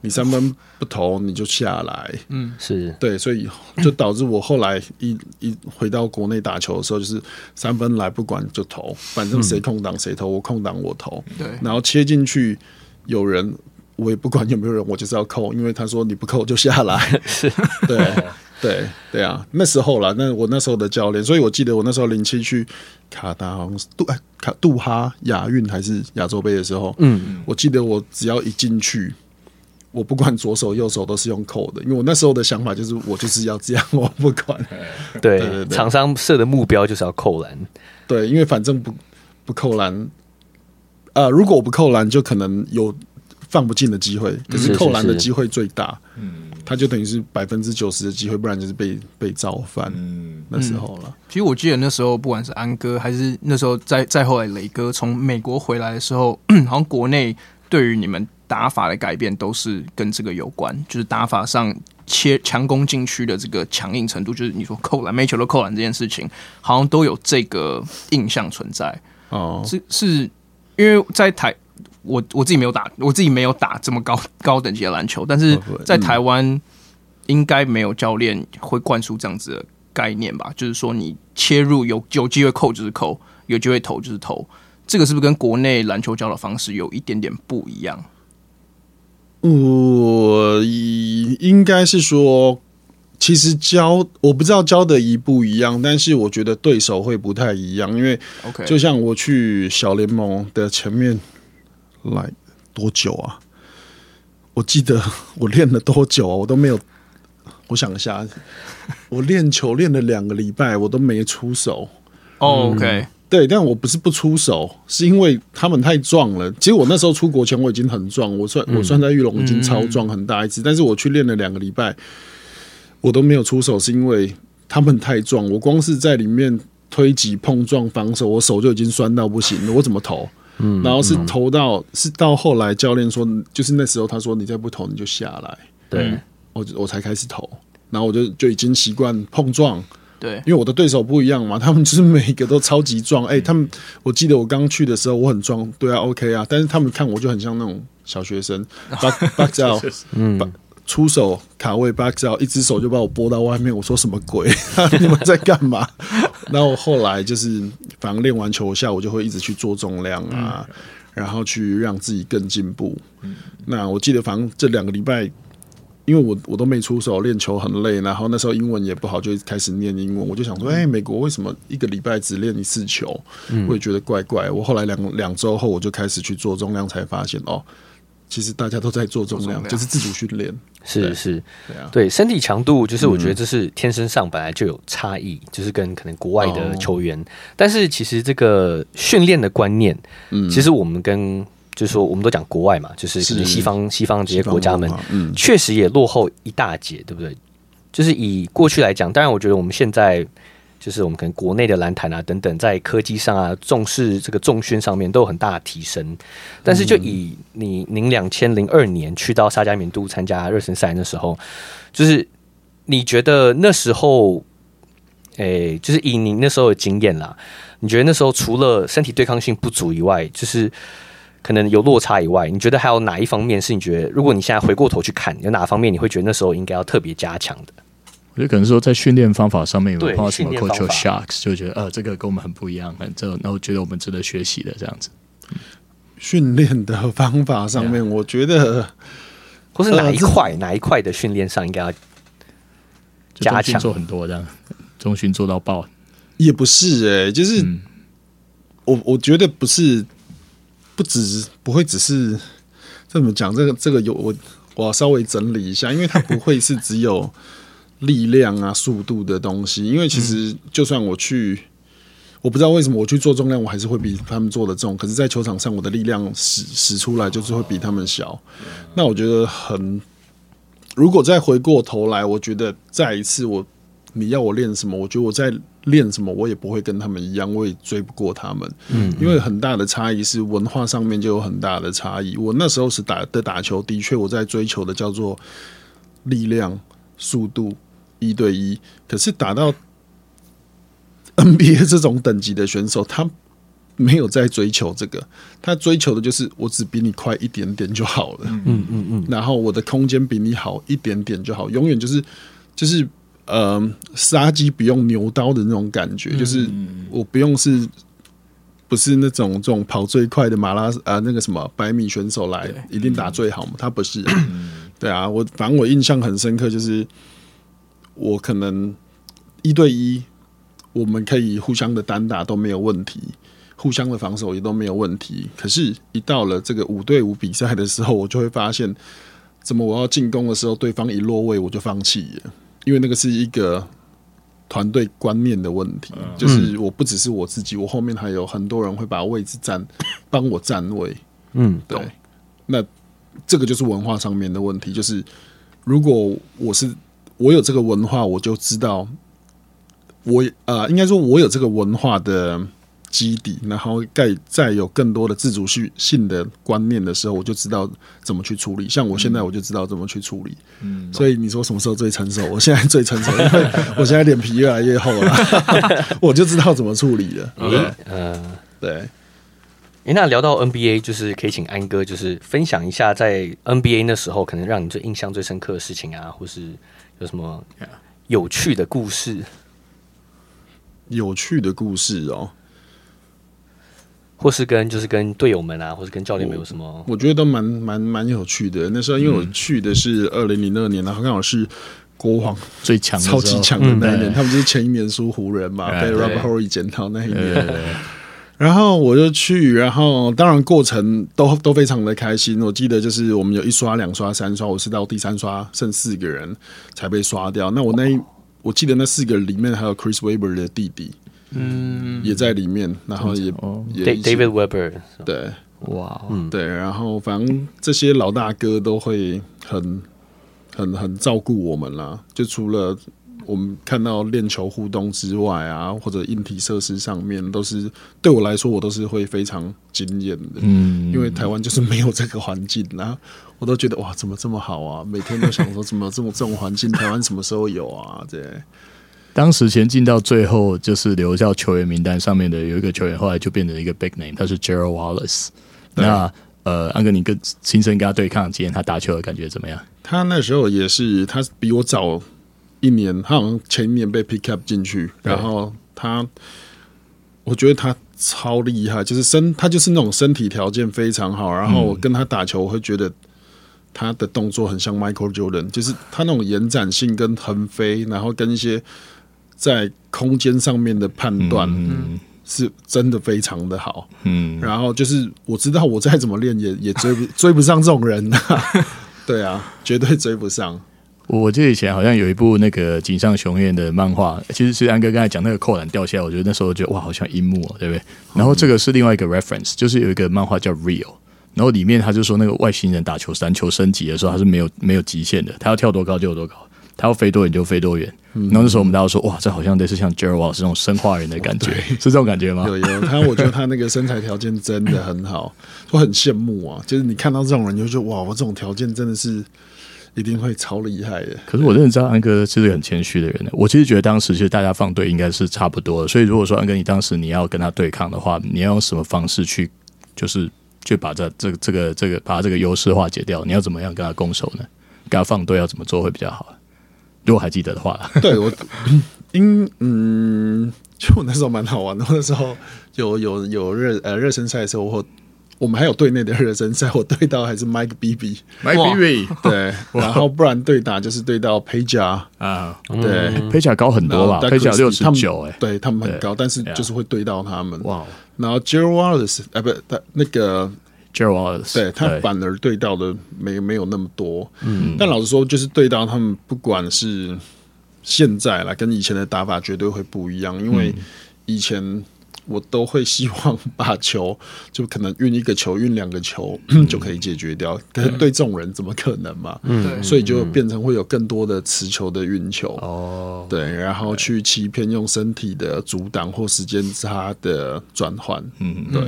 [0.00, 3.46] 你三分不投，你就下来。”嗯，是对，所以
[3.82, 7.20] 就导致我后来一一回到国内打球的时候，就是
[7.54, 11.22] 三分来不管就投，反正谁空档谁投，我空档我投。
[11.36, 12.58] 对，然后切进去
[13.04, 13.54] 有人，
[13.96, 16.98] 我也不管有没有人，我就是要扣，因为他说你不扣就下来。
[17.26, 17.52] 是，
[17.86, 18.24] 对。
[18.60, 22.66] 对对啊，那时候啦，那我那时候的教练，所以我记得我那时候零七去
[23.08, 29.14] 卡达，好像是杜哎卡杜哈亚运还是亚洲杯的时候，嗯，我记得我只要一进去，
[29.92, 34.58] 我不管左手右手都是用扣的，因为我那时候的想法就是我就是要这样， 我不管。
[35.22, 37.58] 对，对对对，厂商设的目标就是要扣篮。
[38.06, 38.94] 对，因为反正不
[39.46, 39.94] 不扣篮，
[41.14, 42.94] 啊、呃，如果我不扣篮，就可能有
[43.48, 45.98] 放不进的机会，可是扣篮的机会最大。
[46.16, 46.49] 嗯。
[46.70, 49.92] 他就等于是百分之九十的机会，不然就是被被造反。
[49.92, 51.12] 嗯，那时候了、嗯。
[51.28, 57.36] 其实我记得那时候，不管是安哥还是那时候再再后来雷哥从美国回来的时候， 好像国内
[57.68, 61.74] 对于你们打法的改变都是跟这个有关，就是打法上
[62.06, 66.30] 切强攻禁区的这个强硬程度，就是你说扣篮，每球都扣篮这件事情，
[66.60, 68.96] 好像都有这个印象存在。
[69.30, 70.30] 哦，是是
[70.76, 71.52] 因为在台。
[72.02, 76.58] 我我自己没有打，我自己没有打这么高高等级的篮球，但是在台湾
[77.26, 80.50] 应该没有教练会灌输这样子的概念吧？
[80.56, 84.48] 就是说你切入有有机会扣就是扣，有机会投就是投，
[84.86, 88.02] 这个是不是跟国内篮球教的方式有一点点不一样？
[89.42, 92.60] 我应该是说，
[93.18, 101.20] 其实教我不知道教的一不一样，但是我觉得对手会不太一样，因为 OK，就像我去小联盟的前面。
[102.02, 102.30] 来
[102.72, 103.38] 多久啊？
[104.54, 105.00] 我记得
[105.36, 106.34] 我练了多久啊？
[106.34, 106.78] 我都没有。
[107.68, 108.26] 我想一下，
[109.08, 111.88] 我练球练了两个礼拜，我都没出手。
[112.38, 116.50] Oh, OK，对，但我不是不出手，是因为他们太壮了。
[116.58, 121.94] 其实我那时候出国前我已经很壮，我算我算在玉龙已经超壮很大一只，但是我去练了两个礼拜，
[123.00, 124.34] 我都没有出手，是因为
[124.68, 125.48] 他们太壮。
[125.48, 126.58] 我光是在里面
[126.90, 129.72] 推挤、碰撞、防守，我手就已经酸到不行了。
[129.74, 130.28] 我怎么投？
[130.60, 136.18] 嗯，然后是投到、嗯、是到后来教练说，就是那时候他说，你再不投你就下来，对，
[136.52, 137.48] 我我才开始投，
[137.90, 139.82] 然后我就就已经习惯碰撞，
[140.18, 143.68] 对，因为我的对手不一样嘛，他们就是每一个都超级壮，哎、欸，他们
[144.02, 148.64] 我记得我刚去的时候我很壮，对啊，OK 啊，但是他们看我就很像那种小学生，
[149.00, 150.52] back back out，嗯。
[150.90, 153.74] 出手卡位 back out，一只手就把我拨到外面。
[153.74, 154.50] 我说什么鬼？
[155.00, 155.86] 你们在干嘛？
[156.50, 157.62] 然后后来就是，
[158.00, 160.68] 反正练完球下我就会一直去做重量啊，
[161.14, 162.98] 然后去让自己更进步。
[163.66, 165.30] 那我记得，反正这两个礼拜，
[166.06, 170.26] 因为我我都没出手练球很累，然后那时候英文也不好，就开始念英文。
[170.26, 173.08] 我就想说，哎，美国为什么一个礼拜只练一次球？
[173.68, 174.50] 我也觉得怪怪。
[174.50, 177.62] 我后来两两周后，我就开始去做重量，才发现哦。
[178.30, 180.50] 其实大家都在做重量，就是自主训练。
[180.84, 187.22] 是是，对啊，对身体强度，就是我觉得这是天生上本来就有差异，就是跟可能国外的球员。
[187.54, 189.94] 但是其实这个训练的观念，
[190.30, 197.36] 嗯，其实我们跟就是说我们都讲国外嘛，就是可能西方西方这些国家们，嗯，确实也落后一大截，对不对？
[197.92, 200.26] 就是以过去来讲，当然我觉得我们现在。
[200.80, 206.16] 就是我们可能国内的篮坛啊等等，在科技上啊，重视这个重训上面都有很大的提升。
[206.64, 211.38] 但是就以你您两千零二年去到沙加缅度参加热身赛的时候，
[211.92, 212.26] 就是
[212.86, 214.42] 你觉得那时候，
[215.36, 217.36] 诶、就是以您那时候的经验啦，
[217.80, 220.72] 你觉得那时候除了身体对抗性不足以外，就是
[221.42, 227.72] 可能有落差以外，你觉得还有哪一方面是你觉得，如果你现在回过头去看，有哪方面你会觉得那时候应该要特别加强的？
[228.40, 235.10] 我觉得可能说在训练方法上面有没有碰到什么 culture shocks，就觉得呃这个跟我们很不一样，这那我觉得我们值得学习的这样子。
[236.16, 238.88] 训练的方法上面，我觉得
[239.74, 241.92] 或是哪一块、呃、哪一块的训练上应该要
[243.34, 244.46] 加强做很多这样，
[244.98, 245.86] 中训做到爆
[246.38, 247.82] 也不是哎、欸，就是、嗯、
[248.86, 250.02] 我我觉得不是
[250.96, 252.40] 不只不会只是
[253.06, 254.34] 这么讲，这个这个有我
[254.76, 257.30] 我要稍微整理一下，因为它不会是只有。
[258.00, 264.96] 力量啊，速度的东西，因为其实就算我去，嗯、我不知道为什么我去做重量，我还是会比他们做的重。
[264.96, 268.40] 可是，在球场上，我的力量使使出来就是会比他们小。
[268.94, 270.00] 那我觉得很，
[270.96, 273.64] 如果再回过头来，我觉得再一次我
[274.14, 275.52] 你要我练什么，我觉得我在
[275.84, 278.70] 练什么，我也不会跟他们一样，我也追不过他们。
[278.88, 282.34] 嗯，因为很大的差异是文化上面就有很大的差异。
[282.38, 285.38] 我那时候是打的打球，的确我在追求的叫做
[286.24, 286.80] 力量、
[287.18, 287.76] 速度。
[288.20, 288.78] 一对一，
[289.08, 289.74] 可是打到
[291.36, 293.28] NBA 这种等级的选手，他
[293.96, 295.26] 没有在追求这个，
[295.60, 298.40] 他追求的就是我只比你快一点点就好了。
[298.66, 302.22] 嗯嗯嗯，然后我的空间比你好一点点就好，永远就是
[302.76, 303.06] 就是
[303.46, 306.68] 呃，杀鸡不用牛刀的那种感觉，就是
[307.10, 307.88] 我不用是
[308.86, 313.72] 不是那种这种跑最快的马拉啊那个什么百米选手来一定打最好嘛？
[313.78, 314.22] 他不是，
[314.98, 317.06] 对啊，我反正我印象很深刻，就是。
[318.14, 318.94] 我可能
[319.62, 320.22] 一对一，
[320.92, 323.20] 我们可以互相的单打都没有问题，
[323.76, 325.48] 互相的防守也都没有问题。
[325.56, 328.94] 可是，一到了这个五对五比赛的时候，我就会发现，
[329.62, 332.52] 怎么我要进攻的时候，对方一落位我就放弃了，
[332.84, 333.86] 因为那个是一个
[334.68, 339.86] 团队观念的问题，就是我不只是我自己，我后面还有很多人会把位置占，
[340.28, 341.16] 帮我占位。
[341.52, 342.00] 嗯，对。
[342.66, 342.84] 那
[343.46, 345.24] 这个就是文化上面的问题，就是
[345.84, 346.94] 如果我是。
[347.40, 349.08] 我有这个文化，我就知道
[350.24, 352.60] 我呃，应该说，我有这个文化的
[353.08, 357.90] 基底，然后再再有更多的自主性性的观念的时候，我就知道
[358.22, 358.86] 怎么去处理。
[358.90, 360.54] 像我现在，我就知道怎么去处理。
[360.82, 362.44] 嗯，所以你说什么时候最成熟？
[362.50, 365.34] 我现在最成熟，因为 我现在脸皮越来越厚了，
[366.20, 367.54] 我就知道怎么处理了。
[367.56, 369.08] 嗯，呃，对。
[370.04, 376.74] 诶，那聊到 NBA，就是可以请安哥，就是分享一下在 NBA 那时候，可能让你最印象最深刻的事情啊，或是。
[377.20, 377.62] 有什么
[378.26, 379.36] 有趣的故事？
[381.08, 382.50] 有趣的故事哦，
[384.36, 387.04] 或是跟就是跟队友们啊，或是跟教练们有什么？
[387.06, 388.88] 我，我觉得都蛮蛮蛮有趣的。
[388.90, 391.66] 那时候因为我去的是二零零二年，然后刚好是
[392.16, 397.66] 国王最强、超级强的那一年，他们就是前一年输湖人嘛，被 Robert Horry 捡到那一年。
[398.60, 402.60] 然后我就去，然后当然过程都都非常的开心。
[402.60, 406.54] 我记得就是我们有一刷、两刷、三刷，我是到第三刷剩四个人
[406.94, 407.70] 才被刷掉。
[407.70, 408.20] 那我那一
[408.60, 411.10] 我记得那四个里面还有 Chris Webber 的弟弟，
[411.52, 412.94] 嗯，也在里面。
[413.06, 413.46] 然后也
[413.94, 414.92] 也 David Webber，
[415.24, 415.50] 对，
[415.86, 416.20] 哇，
[416.50, 416.66] 对。
[416.66, 420.02] 然后反正这些老大哥都会很
[420.76, 422.94] 很很照顾我们啦，就除了。
[423.50, 427.90] 我们看到练球互动之外啊，或者硬体设施上面，都是
[428.22, 430.60] 对我来说，我都是会非常惊艳的。
[430.60, 433.18] 嗯，因为台湾就是没有这个环境，然后
[433.58, 435.04] 我都觉得哇，怎么这么好啊？
[435.04, 438.24] 每天都想说，怎么 这么这种环境，台湾什么时候有啊？
[438.30, 438.40] 对。
[439.32, 445.48] 当时前进到最后，就是留下球员名单上面的有一个球员，后来就变成一个 big name，他是 Gerald Wallace。
[445.96, 446.32] 那
[446.62, 449.80] 呃，安哥，你跟亲身跟他对抗，今天他打球的感觉怎么样？
[450.04, 452.22] 他那时候也是，他比我早。
[452.80, 456.26] 一年，他好像前一年被 pick up 进去，然后他，
[457.44, 463.12] 我觉得他超厉害，就是身他就是那种身体条件非常好，然后我跟他打球，我会觉得
[463.92, 468.82] 他的动作很像 Michael Jordan，就是他那种延展性跟横飞，然后跟一些
[469.56, 471.68] 在空间上面的判断，
[472.44, 474.08] 是真的非常的好。
[474.24, 478.30] 嗯，然后就是我知道我再怎么练也也追不追不上这种人，
[479.26, 480.80] 对啊，绝对追不上。
[481.32, 488.02] 我记得以前好像有一部那个井上雄彦的漫画，其实是安哥刚才讲那个扣篮掉下来，我觉得那时候觉得哇，好像樱木哦，对不对？
[488.34, 491.06] 然后这个是另外一个 reference，就是有一个漫画叫 Real，
[491.54, 496.56] 然后里面他就说，那个外星人打球篮球升级的时候，他是没有没有极限的，他要跳多高就有多高，
[496.96, 498.12] 他要飞多远就飞多远。
[498.34, 502.66] 嗯、然后那时候我们大家说，哇，这好像类似像 Jerry Wallace 这种生化人的感觉，是这种感觉吗？
[502.66, 505.54] 有有，他我觉得他那个身材条件真的很好，
[505.92, 506.82] 我很羡慕啊。
[506.84, 509.44] 就是你看到这种人，就觉得哇，我这种条件真的是。
[510.14, 511.36] 一定会超厉害的。
[511.46, 513.46] 可是我认识知道安哥是个很谦虚的人。
[513.52, 516.08] 我其实觉得当时其实大家放对应该是差不多的。
[516.08, 519.70] 所以如果说安哥你当时你要跟他对抗的话，你要用什么方式去，
[520.16, 520.50] 就是
[520.84, 523.44] 去把这这个这个这个把这个优势化解掉？
[523.44, 524.64] 你要怎么样跟他攻守呢？
[525.08, 526.54] 跟他放对要怎么做会比较好？
[527.24, 528.52] 如果还记得的话， 对我
[529.32, 532.04] 因嗯，就我那时候蛮好玩的。
[532.08, 532.56] 我那时候
[532.96, 535.04] 有有有热呃热身赛的时候或。
[535.60, 547.78] 我们还有队内的热身赛，我对到还是 Mike Bibby，Mike Bibby， 对，然后不然对打就是对到 Peja 啊，对，Peja 高很多吧？Peja 六十九，哎，对他们很高，但是就是会对到他们。
[547.82, 548.02] 哇，
[548.38, 550.72] 然后 Gerald Wallace，哎，不，他那个
[551.12, 554.50] Gerald Wallace，对他反而对到的没没有那么多。
[554.62, 557.36] 嗯，但老实说，就是对到他们，不管是
[558.02, 560.94] 现在啦，跟以前的打法绝对会不一样，因为
[561.44, 562.02] 以前。
[562.50, 564.36] 我都会希望把球，
[564.72, 566.58] 就可能运一个球，运两个球
[566.88, 567.80] 就可以解决掉。
[567.92, 569.58] 可是对这种人怎么可能嘛？
[569.62, 572.70] 嗯，所以就变成会有更多的持球的运球。
[572.82, 578.42] 哦，对，然后去欺骗用身体的阻挡或时间差的转换。
[578.58, 579.02] 嗯，对，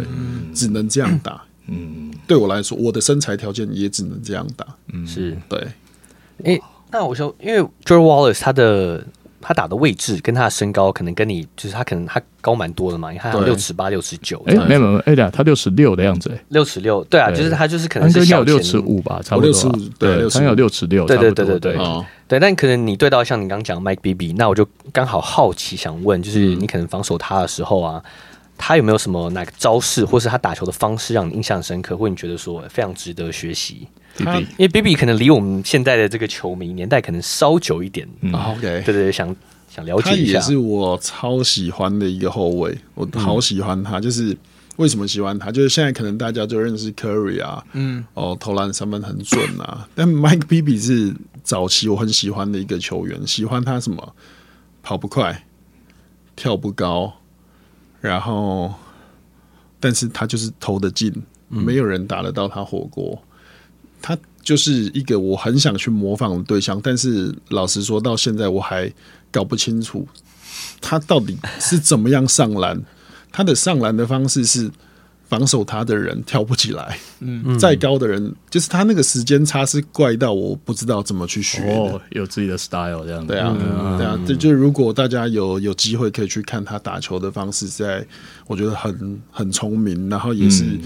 [0.54, 1.42] 只能这样打。
[1.66, 4.64] 嗯，对我来说，我的身材条件也只能这样打。
[4.92, 5.66] 嗯，是对。
[6.44, 6.60] 哎，
[6.92, 9.04] 那我说，因为 Gerald Wallace 他的。
[9.42, 21.78] 他打的位置跟他的身高可能跟你，就是他可能他高蛮多的嘛，你看他六尺八、六尺九，哎，没有没有，哎呀，他六尺六的样子，六尺六，对啊，就是他就是可能是小六尺五吧，差不多六尺五，对，他有六尺六，对对对对对，
[22.28, 28.02] 对，但可能你对到像你刚刚讲 Mike Bibby，那我就刚好好奇想问，就是你可能防守他的时候啊，
[28.56, 33.88] 他有没有什么哪个招式，或是他打球的方式让你印象深刻，或你觉得说非常值得学习？
[34.16, 39.34] 他因为 Bibby 可能离我们现在的这个球迷年代可能稍久一点，OK，对对对，想。
[39.74, 43.98] 想了解一下，他也是我超喜欢的一个后卫，我好喜欢他。
[43.98, 44.36] 就是
[44.76, 45.50] 为什么喜欢他？
[45.50, 49.88] 就是现在可能大家就认识 Curry 啊，嗯，哦，投篮三分很准啊。
[49.94, 54.14] 但 Mike Bibby 是早期我很喜欢的一个球员，喜欢他什么？
[54.82, 55.42] 跑不快，
[56.36, 57.10] 跳不高，
[58.02, 58.74] 然后，
[59.80, 61.10] 但是他就是投得进，
[61.48, 63.18] 没有人打得到他火锅。
[64.02, 68.92] 他就是一个我很想去模仿的对象，但是老实说，到现在我还。
[69.34, 70.06] 搞不清楚
[70.78, 72.78] 他到底是怎么样上篮，
[73.30, 74.70] 他的上篮的方式是
[75.26, 88.06] 防守他的人跳不起来，嗯，再高的人就是他那个时间差是怪到我不知道怎么去学，哦，有自己的 style 这样子，对啊，嗯、对啊，这就如果大家有有机会可以去看他打球的方式，在
[88.46, 90.78] 我觉得很很聪明，然后也是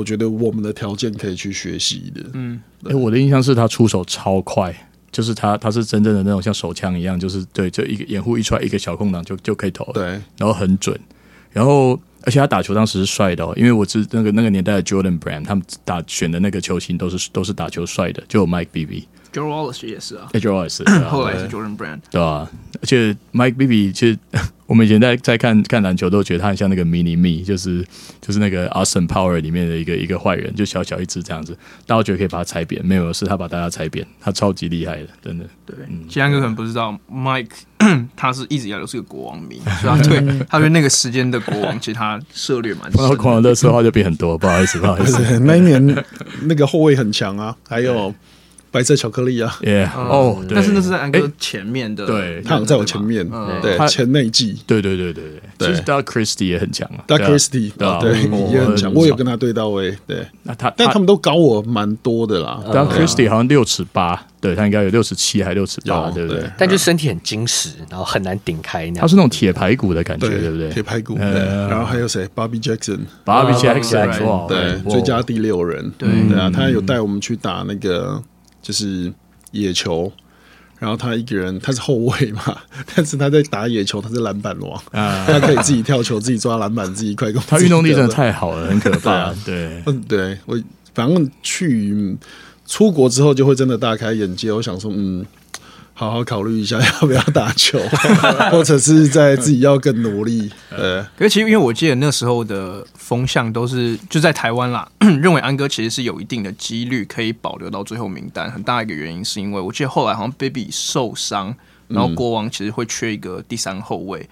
[0.00, 4.74] 我觉得我们的条件可以去学习的，嗯，哎，我的印象是他出手超快。
[5.12, 10.04] 就是他，他是真正的那种像手枪一样，就是对，就一个掩护一出来，一个小空档就就可以投，对，
[10.38, 10.96] 然后很准，
[11.50, 18.68] 然后而且他打球当时是帅的哦，因为我是那个那个年代的 Jordan Brand，他们打选的那个球星都是都是打球帅的，就有 Mike
[19.32, 22.48] Bibby，Gerald Wallace 也是啊，Gerald Wallace 后来是 Jordan Brand，对啊，
[22.80, 24.18] 而且 Mike Bibby 其实。
[24.70, 27.84] 我们以前在在看看篮球，都觉得他很像那个 Mini Me，就是
[28.20, 31.58] 就是那个 Austin Power 里面的一个一个坏人，就小小一只这样子。
[31.88, 35.44] 大家觉得可以把他踩扁，没有，是他把大家踩扁，他超级厉害的，真的。
[35.66, 35.74] 对，
[36.08, 37.50] 其他哥可能不知道，Mike
[38.14, 43.00] 他是一直以来都是个国王迷，所以他对他对那个时间的国王，其实他涉猎蛮深。
[43.00, 45.20] 然后狂热的话就变很多，不好意思，不好意思。
[45.42, 46.04] 那一年
[46.42, 48.14] 那个后卫很强啊，还有。
[48.70, 49.58] 白色巧克力啊，
[49.94, 53.28] 哦，但是那是在安哥前面的，对，他在我前面，
[53.60, 55.24] 对，前那一季，对对对对。
[55.58, 66.42] 对，其实 Doug Christie 也很强啊，Doug Christie 对，也很强，我有跟他对到位，对，那他，但他们都高我蛮多的啦，Doug Christie 好像六尺八，对他应该有六尺七还六尺八，对不对？
[66.56, 70.70] 但就身体很精实，然后很难顶开，他是那种铁排骨的感觉，对不对？
[70.70, 76.08] 铁排骨，然后还有谁？Bobby Jackson，Bobby Jackson，对，最佳第六人，对。
[76.26, 78.22] 对啊，他有带我们去打那个。
[78.62, 79.12] 就是
[79.52, 80.12] 野球，
[80.78, 82.56] 然后他一个人，他是后卫嘛，
[82.94, 87.42] 但是他在打野球，他是篮板王啊，他可以自己跳球，自己抓篮板，自己快攻。
[87.46, 89.32] 他运动力真的太好了，很可怕。
[89.44, 90.58] 对，嗯，对我
[90.94, 92.16] 反正去
[92.66, 94.52] 出国之后就会真的大开眼界。
[94.52, 95.24] 我想说，嗯。
[96.00, 97.78] 好好考虑一下要不要打球，
[98.50, 100.50] 或者是在自己要更努力。
[100.70, 108.50] 呃，可是其实因为我记得那时候的风向都是就在台湾啦， 认为安哥其实是有一定的几率可以保留到最后名单。
[108.50, 111.54] 很大一个原因是因为我记得后来好像 Baby 受伤，
[111.88, 114.26] 然后国王其实会缺一个第三后卫。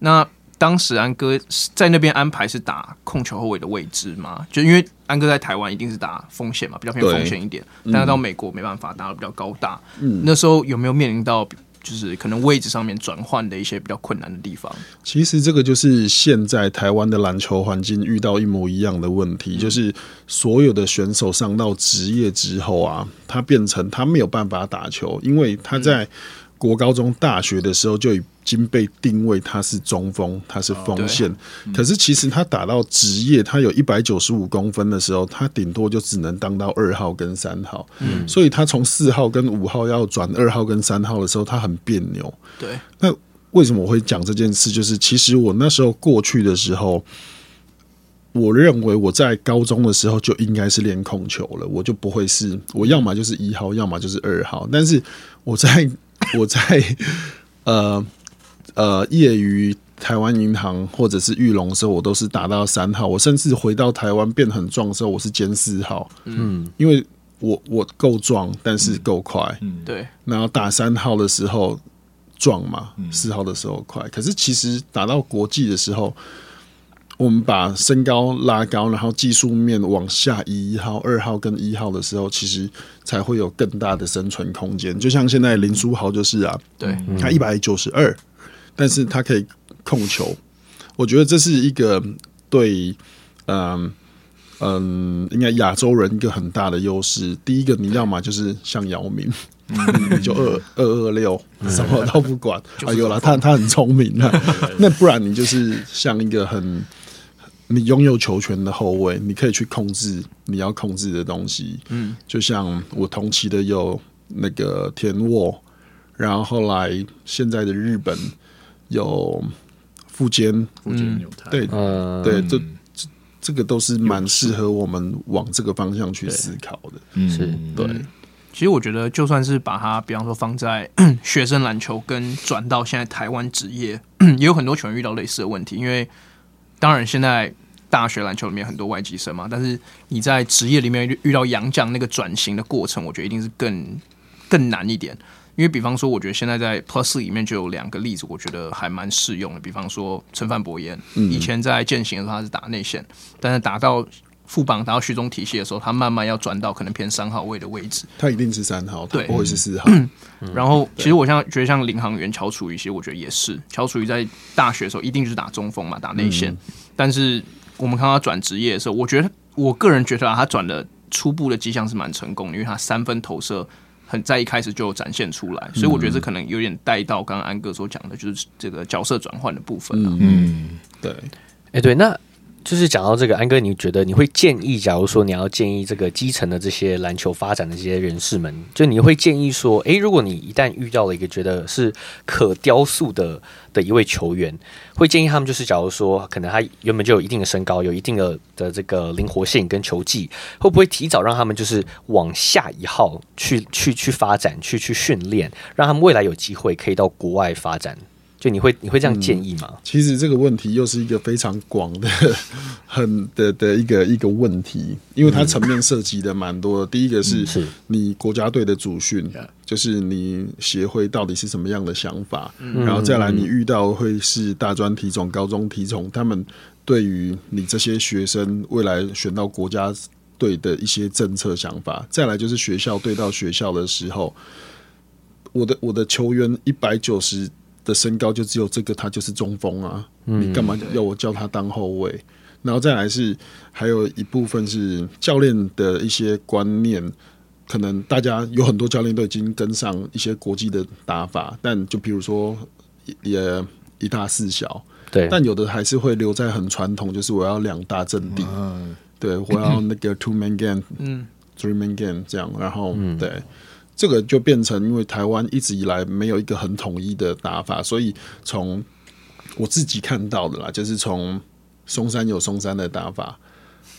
[0.00, 0.26] 那
[0.58, 1.38] 当时安哥
[1.74, 4.46] 在那边安排是打控球后卫的位置吗？
[4.50, 7.62] 就因为安哥在台湾一定是打锋线嘛，比较偏锋线一点。
[7.92, 9.80] 但是到美国没办法打的比较高大。
[10.00, 11.46] 嗯，那时候有没有面临到
[11.82, 14.74] 就是可能位置上面转换的一些比较困难的地方？
[15.02, 19.92] 其实这个就是现在台湾的篮球环境遇到一模一样的问题，嗯、就是
[20.26, 26.08] 所有的选手上到职业之后啊，他变成他没有办法打球，因为他在
[26.56, 31.30] 国高中、大学的时候就已经被定位他是中锋，他是锋线。
[31.30, 37.86] 哦嗯、可是其实他打到职业，他有一百九十五公分的时候，他顶多就只能当到二号跟三号。
[38.00, 42.32] 嗯，所以他从四号跟五号要转二号跟三号的时候，他很别扭。
[42.58, 43.14] 对，那
[43.52, 44.70] 为什么我会讲这件事？
[44.70, 47.04] 就是其实我那时候过去的时候，
[48.32, 54.68] 我认为我在高中的时候就应该是练控球了，我就不会是我要么就是一号，要么就是二号。
[54.72, 55.00] 但是
[55.44, 55.88] 我在
[56.36, 56.96] 我在
[57.62, 58.04] 呃
[58.74, 63.06] 呃业余台湾银行或者是玉龙的时候，我都是打到三号。
[63.06, 66.08] 我甚至回到台湾变很壮的时候，我是兼四号。
[66.24, 67.04] 嗯，因为
[67.40, 69.58] 我我够壮，但是够快。
[69.60, 70.06] 嗯，对。
[70.24, 71.78] 然后打三号的时候
[72.36, 74.06] 壮嘛，四号的时候快。
[74.08, 76.14] 可是其实打到国际的时候。
[77.16, 82.68] 我们把身高拉高，然后技术面往下移一号、二号跟一号的时候，其实
[83.04, 84.98] 才会有更大的生存空间。
[84.98, 88.14] 就像现在林书豪就是啊，对，他一百九十二，
[88.74, 89.44] 但是他可以
[89.82, 90.36] 控球。
[90.96, 92.02] 我觉得这是一个
[92.48, 92.94] 对，
[93.46, 93.92] 嗯
[94.60, 97.36] 嗯，应该亚洲人一个很大的优势。
[97.44, 99.32] 第一个，你要么就是像姚明，
[100.10, 102.62] 你就二二二六，什么都不管。
[102.86, 104.30] 哎有了，他他很聪明啊，
[104.78, 106.84] 那不然你就是像一个很。
[107.66, 111.80] 你拥有球权的后卫，你可以去控制你要控制的东西。
[111.88, 115.62] 嗯，就像我同期的有那个田沃，
[116.14, 118.16] 然后后来现在的日本
[118.88, 119.42] 有
[120.08, 122.58] 富坚，富坚牛太，对，嗯、对，这
[122.92, 123.08] 这
[123.40, 127.00] 这个都是蛮适合我们往这个方向去思考的。
[127.14, 127.86] 嗯，是对。
[128.52, 130.88] 其实我觉得，就算是把它，比方说放在
[131.22, 134.00] 学生篮球，跟转到现在台湾职业，
[134.38, 136.08] 也有很多球员遇到类似的问题，因为。
[136.80, 137.50] 当然，现在
[137.88, 143.98] 大学篮球里面很多外籍生嘛，但是你在职业里面遇到洋将那个转型的过程，我觉得一定是更
[144.50, 145.16] 更难一点。
[145.56, 149.60] 因为比方说，我觉得现在在 Plus 里面就有两个例子，我觉得还蛮适用的。
[149.60, 153.04] 比方说陈范博彦，以前在践行的时候他是打内线，
[153.40, 154.04] 但是打到
[154.46, 158.04] 副榜打到徐中体系的时候，他慢慢要转到可能偏三号位的位置。
[158.18, 159.88] 他一定是三号，对，不会是四号。
[160.52, 166.52] 然后，其实我现在觉得像领航员乔楚瑜，其实我觉得也是乔楚瑜在大学的时候一定就是打中锋嘛，打内线。
[166.52, 166.58] 嗯、
[166.94, 167.42] 但是
[167.76, 173.66] 我们看到他转职业的时候，我觉得我个人觉得啊，他转的初步的迹象是蛮成功的，因为他三分投射
[174.14, 181.12] 很在一开始就展现出来，所以我觉得这可能有点带到刚刚安哥所讲的，就是这个角色转换的部分、啊、嗯，嗯，对，
[181.72, 182.16] 哎，对，那。
[182.64, 191.92] 就是讲到这个，安哥，你觉得你会建议，假如说你要建议这个基层的这些篮球发展的这些人士们，就你会建议说，诶，如果你一旦遇到了一个觉得是
[192.24, 193.40] 可雕塑的
[193.74, 194.58] 的一位球员，
[194.94, 207.98] 会建议他们就是，假如说可能他原本就有一定的身高，有一定的的这个灵活性跟球技，会不会提早让他们就是往下一号去去去发展，去去训练，让他们未来有机会可以到国外发展？
[208.44, 209.68] 就你会你会这样建议吗？
[209.72, 212.06] 嗯，其实这个问题又是一个非常广的、
[212.86, 216.86] 很的的一个一个问题，因为它层面涉及的蛮多的。
[216.86, 217.46] 第一个是
[217.86, 219.26] 你国家队的主训，
[219.64, 226.44] 就是你协会到底是什么样的想法，然后再来你遇到会是大专体总、高中体总，他们
[226.84, 229.90] 对于你这些学生未来选到国家
[230.36, 234.36] 队的一些政策想法，再来就是学校对到学校的时候，
[235.52, 237.48] 我的我的球员一百九十。
[237.84, 240.08] 的身高就只有这个，他就是中锋啊！
[240.26, 242.18] 嗯、你干嘛要我叫他当后卫？
[242.62, 243.36] 然后再来是
[243.70, 247.12] 还有一部分是教练的一些观念，
[247.68, 252.56] 可能大家有很多教练都已经跟上一些国际的打法，但就比如说
[253.22, 253.62] 也
[253.98, 261.26] 一大四小，对，但有的还是会留在很传统，就是我要两大阵地，嗯、对，我要那个 two man game，嗯
[261.60, 263.42] ，three man game 这样，然后、嗯、对。
[263.96, 268.82] 这个就变成，因为台湾一直以来没有一个很统一的打法，所以从
[269.56, 271.40] 我自己看到的啦，就是从
[271.86, 273.38] 松山有松山的打法，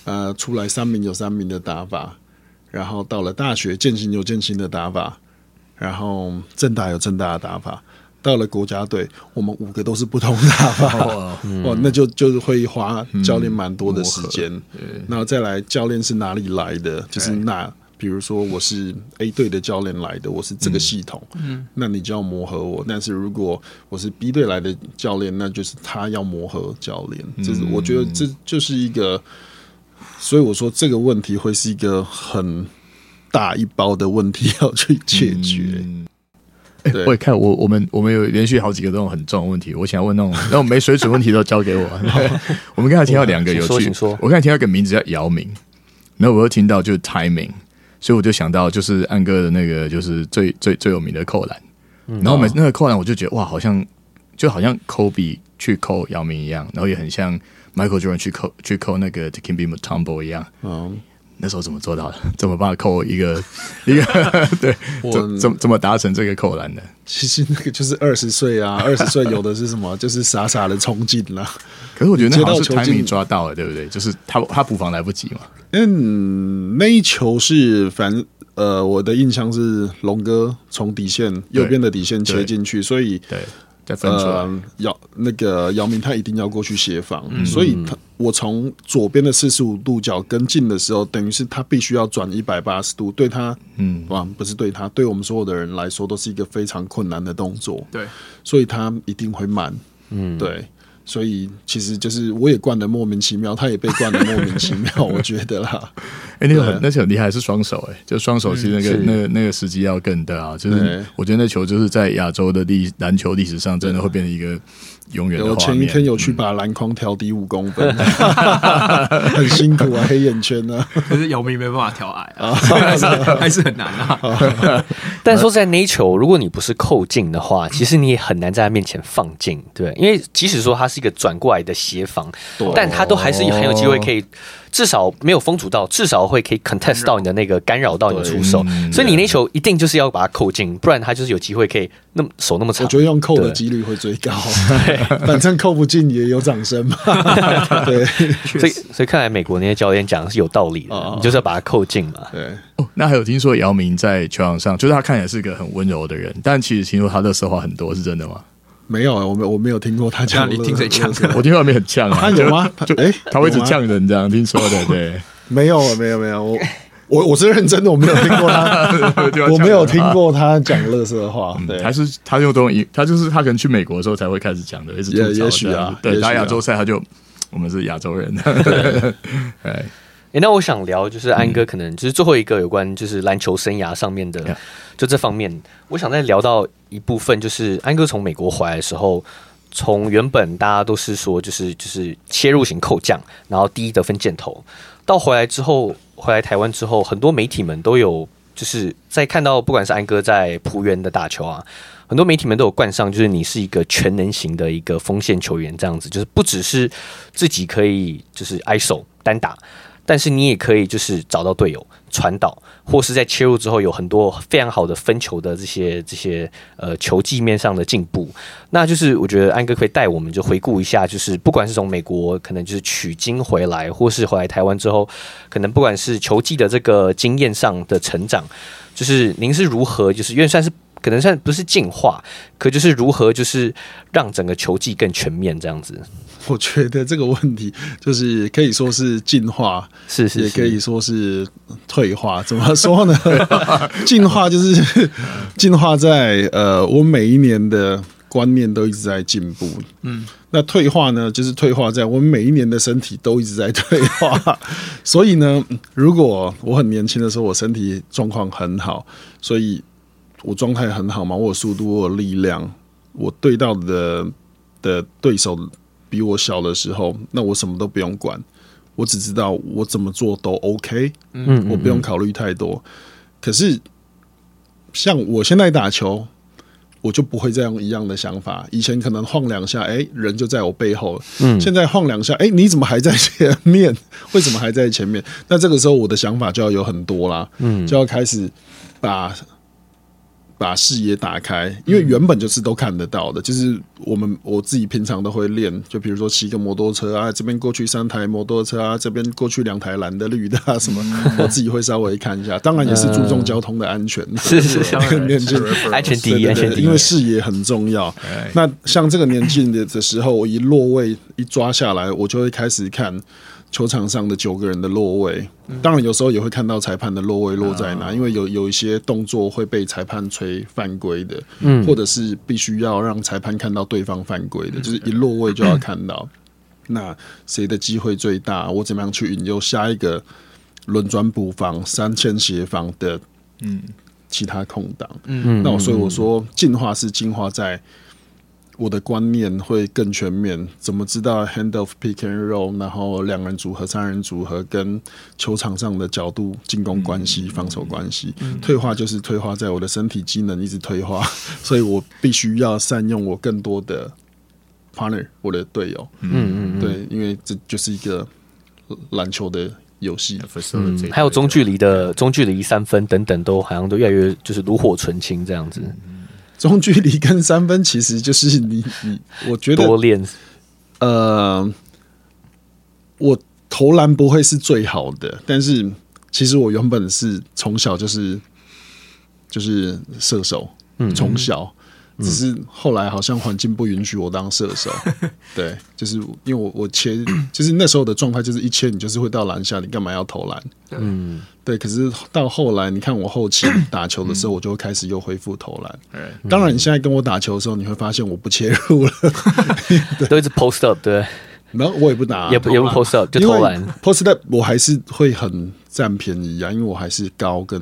[0.03, 2.17] 呃，出来三名有三名的打法，
[2.71, 5.17] 然后到了大学健行有健行的打法，
[5.77, 7.81] 然后正大有正大的打法，
[8.21, 11.05] 到了国家队，我们五个都是不同打法，
[11.63, 14.51] 哦， 那就就是会花教练蛮多的时间，
[15.07, 17.73] 然后再来教练是哪里来的，就是那。
[17.97, 22.83] 比如说我是 A 队的教练来的，我是这个系统，嗯，那你就要磨合我。
[22.87, 27.45] 但是如果我是 B 队来的教练，那就是他要磨合教练。
[27.45, 29.21] 就是我觉得这就是一个，
[30.19, 32.65] 所以我说这个问题会是一个很
[33.31, 35.63] 大一包的问题要去解决。
[35.75, 36.05] 嗯
[36.83, 41.83] 欸、我也看我我们我们有连续好几个这种很重的问题，我想问那种那种没水准问题都交给我。
[42.75, 45.49] 我们刚才听到两个有趣，我刚才听到一个名字叫姚明，
[46.17, 47.49] 然后我又听到就是 timing，
[48.05, 51.59] 所以我就想到就是安哥的那个就是最最最有名的扣篮，
[52.05, 53.83] 然后每那个扣篮我就觉得哇，好像
[54.37, 57.33] 就好像 Kobe 去扣姚明一样，然后也很像
[57.75, 60.45] Michael Jordan 去扣去扣那个 Tikimbi Mutombo 一样。
[60.61, 60.95] 嗯
[61.37, 62.17] 那时候怎么做到的？
[62.37, 63.43] 怎么把扣一个
[63.85, 64.03] 一个？
[64.61, 64.75] 对，
[65.11, 66.81] 怎怎怎么达成这个扣篮的？
[67.05, 69.95] 其实那个就是二十岁啊，二十岁有的是什么？
[69.97, 71.47] 就是傻傻的冲进了。
[71.97, 73.87] 可是我觉得那好像是 timing 抓到了，对不对？
[73.89, 75.41] 就是他他补防来不及嘛。
[75.71, 78.25] 嗯，那一球是反正
[78.55, 83.39] 呃，我的印象是龙哥从底线右边的底线切进去，所以对。
[83.85, 98.05] 再分出来，呃，姚那个姚明他一定要过去协防，嗯、所以他我从左边的四十五度角跟进的时候，等于是他必须要转一百八十度，对他，嗯，哇，不是对他，对我们所有的人来说都是一个非常困难的动作，对，
[98.43, 99.73] 所以他一定会慢，
[100.09, 100.65] 嗯，对。
[101.07, 105.93] 所以其实就是我也灌的莫名其妙，他也被灌的莫名其妙， 我觉得啦。
[106.39, 110.57] 哎、欸，那个很，那球很厉害，是双手哎、欸，就双手其实那个、嗯、那个那个时机要更大啊。
[110.57, 114.59] 就是我觉得那球就是在亚洲的历篮球历史上，真的会变成一个
[115.11, 115.55] 永远的画面。
[115.55, 120.87] 我前一天有去把篮筐调低五公分，嗯、 很辛苦啊，黑眼圈啊。
[121.07, 124.83] 可是姚明没办法调矮啊，还 是还是很难啊。
[125.21, 130.95] 但说在那一球，如果你不是扣进的话，其实你也很难在他面前放进，对，因为即使说他是。
[130.95, 132.31] 是一个转过来的协防，
[132.73, 134.23] 但他都还是很有机会可以，
[134.75, 138.61] 至少没有封阻到，至少会可以 contest 到你的那个干扰到你的出手，
[138.91, 142.83] 所以你那球一定就是要把它扣进，不然他就是有机会可以那么手那么长。
[142.85, 144.33] 我觉得用扣的几率会最高，
[145.25, 146.97] 反正扣不进也有掌声嘛。
[147.85, 148.03] 对，
[148.59, 152.27] 所以所以看来美国那些教练讲的是有道理的，你就是要把它扣进嘛。
[152.33, 152.41] 对，
[152.75, 158.41] 哦，那还有听说姚明在球场上，就是他看起来是一个很温柔的人，但其实听说他的色话很多，是真的吗？
[158.87, 160.49] 没有啊，我没我没有听过他讲。
[160.49, 161.11] 你听谁呛？
[161.35, 162.17] 我听外面很呛啊。
[162.21, 162.69] 他有吗？
[162.85, 165.13] 就哎，他会一直呛人这样，听说的对。
[165.47, 166.59] 没有啊，没有没有，我
[167.07, 168.89] 我我是认真的，我没有听过他，
[169.51, 171.57] 我没有听过他讲垃圾话。
[171.67, 177.01] 对，还是他用东西，他就是他可能去美国的时候才会开始讲的，一直也也许啊，对，打亚洲赛他就
[177.51, 178.33] 我们是亚洲人。
[179.63, 179.85] 哎。
[180.35, 184.43] 欸、那我想聊，就是安哥可能就是最后一个有关就是篮球生涯上面的，
[184.97, 189.23] 就这方面，我想再聊到一部分，就是安哥从美国回来的时候，
[189.71, 193.17] 从原本大家都是说就是就是切入型扣将，
[193.47, 194.61] 然后第一得分箭头，
[195.05, 201.65] 到回来之后，回来台湾之后，很多媒体们都有就是在看到，不管是安哥在浦原的打球啊，
[202.07, 206.91] 很多媒体们都有冠上，就是你是一个全能型的一个锋线球员，这样子，就是不只是
[207.33, 209.57] 自己可以就是 ISO 单打。
[210.05, 218.29] 但是你也可以就是找到队友传导，或是在切入之后有很多非常好的分球的这些这些呃球技面上的进步。
[218.69, 225.07] 那就是我觉得安哥可以带我们就回顾一下，就是不管是从美国可能就是取经回来，或是回来台湾之后，
[225.49, 228.43] 可能不管是球技的这个经验上的成长，
[228.93, 230.69] 就是您是如何就是因为算是
[231.05, 232.19] 可能算不是进化，
[232.57, 233.71] 可就是如何就是
[234.11, 236.01] 让整个球技更全面这样子。
[236.47, 241.45] 我觉得这个问题就是可以说是进化，是是，也可以说是
[241.87, 242.41] 退化。
[242.41, 243.15] 怎么说呢？
[244.03, 245.07] 进化就是
[245.55, 249.69] 进化在呃，我每一年的观念都一直在进步。
[250.01, 254.57] 嗯，那退化呢，就是退化在我们每一年的身体都一直在退化。
[255.05, 259.05] 所以呢，如果我很年轻的时候，我身体状况很好，
[259.39, 259.83] 所以
[260.45, 262.71] 我状态很好嘛，我有速度，我有力量，
[263.13, 264.25] 我对到的
[264.81, 265.57] 的对手。
[266.07, 268.41] 比我小的时候，那我什么都不用管，
[268.95, 272.81] 我只知道我怎么做都 OK，嗯，我不用考虑太多。
[273.41, 273.77] 可是
[274.93, 276.25] 像我现在打球，
[277.01, 278.65] 我就不会再用一样的想法。
[278.71, 283.93] 以前可能晃两下，哎，人就在我背后，嗯，现在晃两下，哎，你怎么还在前面？
[284.31, 285.21] 为什么还在前面？
[285.49, 288.49] 那这个时候我的想法就要有很多啦，嗯，就要开始
[289.01, 289.35] 把。
[290.57, 293.41] 把视野打开，因为原本就是都看得到的。
[293.41, 301.03] 就是我们我自己平常都会练，就比如说骑个摩托车啊，这边过去三台摩托车啊，这边过去两台蓝的绿的啊，什么，
[301.37, 302.57] 我自己会稍微看一下。
[302.59, 305.55] 当然也是注重交通的安全，是是是，年纪
[305.91, 308.13] 安全第一，安全第一，因为视野很重要。
[308.53, 313.21] 那像这个年纪的的时候，我一落位一抓下来，我就会开始看。
[313.75, 315.45] 球场上的九个人的落位。
[315.81, 321.43] 当然有时候也会看到裁判的落位落在哪，因为有有一些动作会被裁判吹犯规的，
[321.85, 326.25] 或者是必须要让裁判看到对方犯规的，就是一落位就要看到。
[326.87, 327.13] 那
[327.45, 328.69] 谁的机会最大？
[328.69, 330.23] 我怎么样去引诱下一个
[330.85, 333.19] 轮转补防、三千协防的
[333.59, 333.81] 嗯
[334.29, 335.09] 其他空档？
[335.25, 337.81] 嗯，那我所以我说进化是进化在
[338.77, 340.67] 我的观念会更全面。
[340.79, 345.01] 怎么知道 hand off pick and roll，然后两人组合、三人组合跟
[345.37, 348.33] 球场上的角度、进攻关系、防守关系？
[348.61, 351.23] 退化就是退化在我的身体机能一直退化，
[351.63, 354.11] 所以我必须要善用我更多的。
[354.97, 358.25] partner，我的队友，嗯嗯，对，因为这就是一个
[359.09, 359.69] 篮球的
[359.99, 360.39] 游戏，
[360.71, 365.81] 嗯，还有中距离的中距离三分等等，都好像都越来越就是炉火纯青这样子。
[366.57, 370.25] 中距离跟三分其实就是你你，我觉得多练，
[370.99, 371.69] 呃，
[373.17, 373.39] 我
[373.69, 375.91] 投篮不会是最好的，但是
[376.31, 378.39] 其实我原本是从小就是
[379.49, 381.74] 就是射手，嗯，从小。
[382.19, 384.89] 只是后来好像环境不允许我当射手，
[385.53, 387.15] 对，就是因为我我切，
[387.51, 390.63] 就是那时候的状态就是一切你就是会到篮下，你干嘛要投篮？
[390.91, 391.77] 嗯，对。
[391.77, 395.99] 可是到后来，你看我后期 打球的时候，我就会开始又恢复投篮。
[396.13, 399.11] 嗯，当然你现在跟我打球的时候，你会发现我不切入了，
[400.29, 401.25] 都一直 post up，对。
[401.77, 403.85] 然后我也不打，也不也不 post up，就投篮。
[404.01, 407.81] post up 我还是会很占便宜啊，因为我还是高跟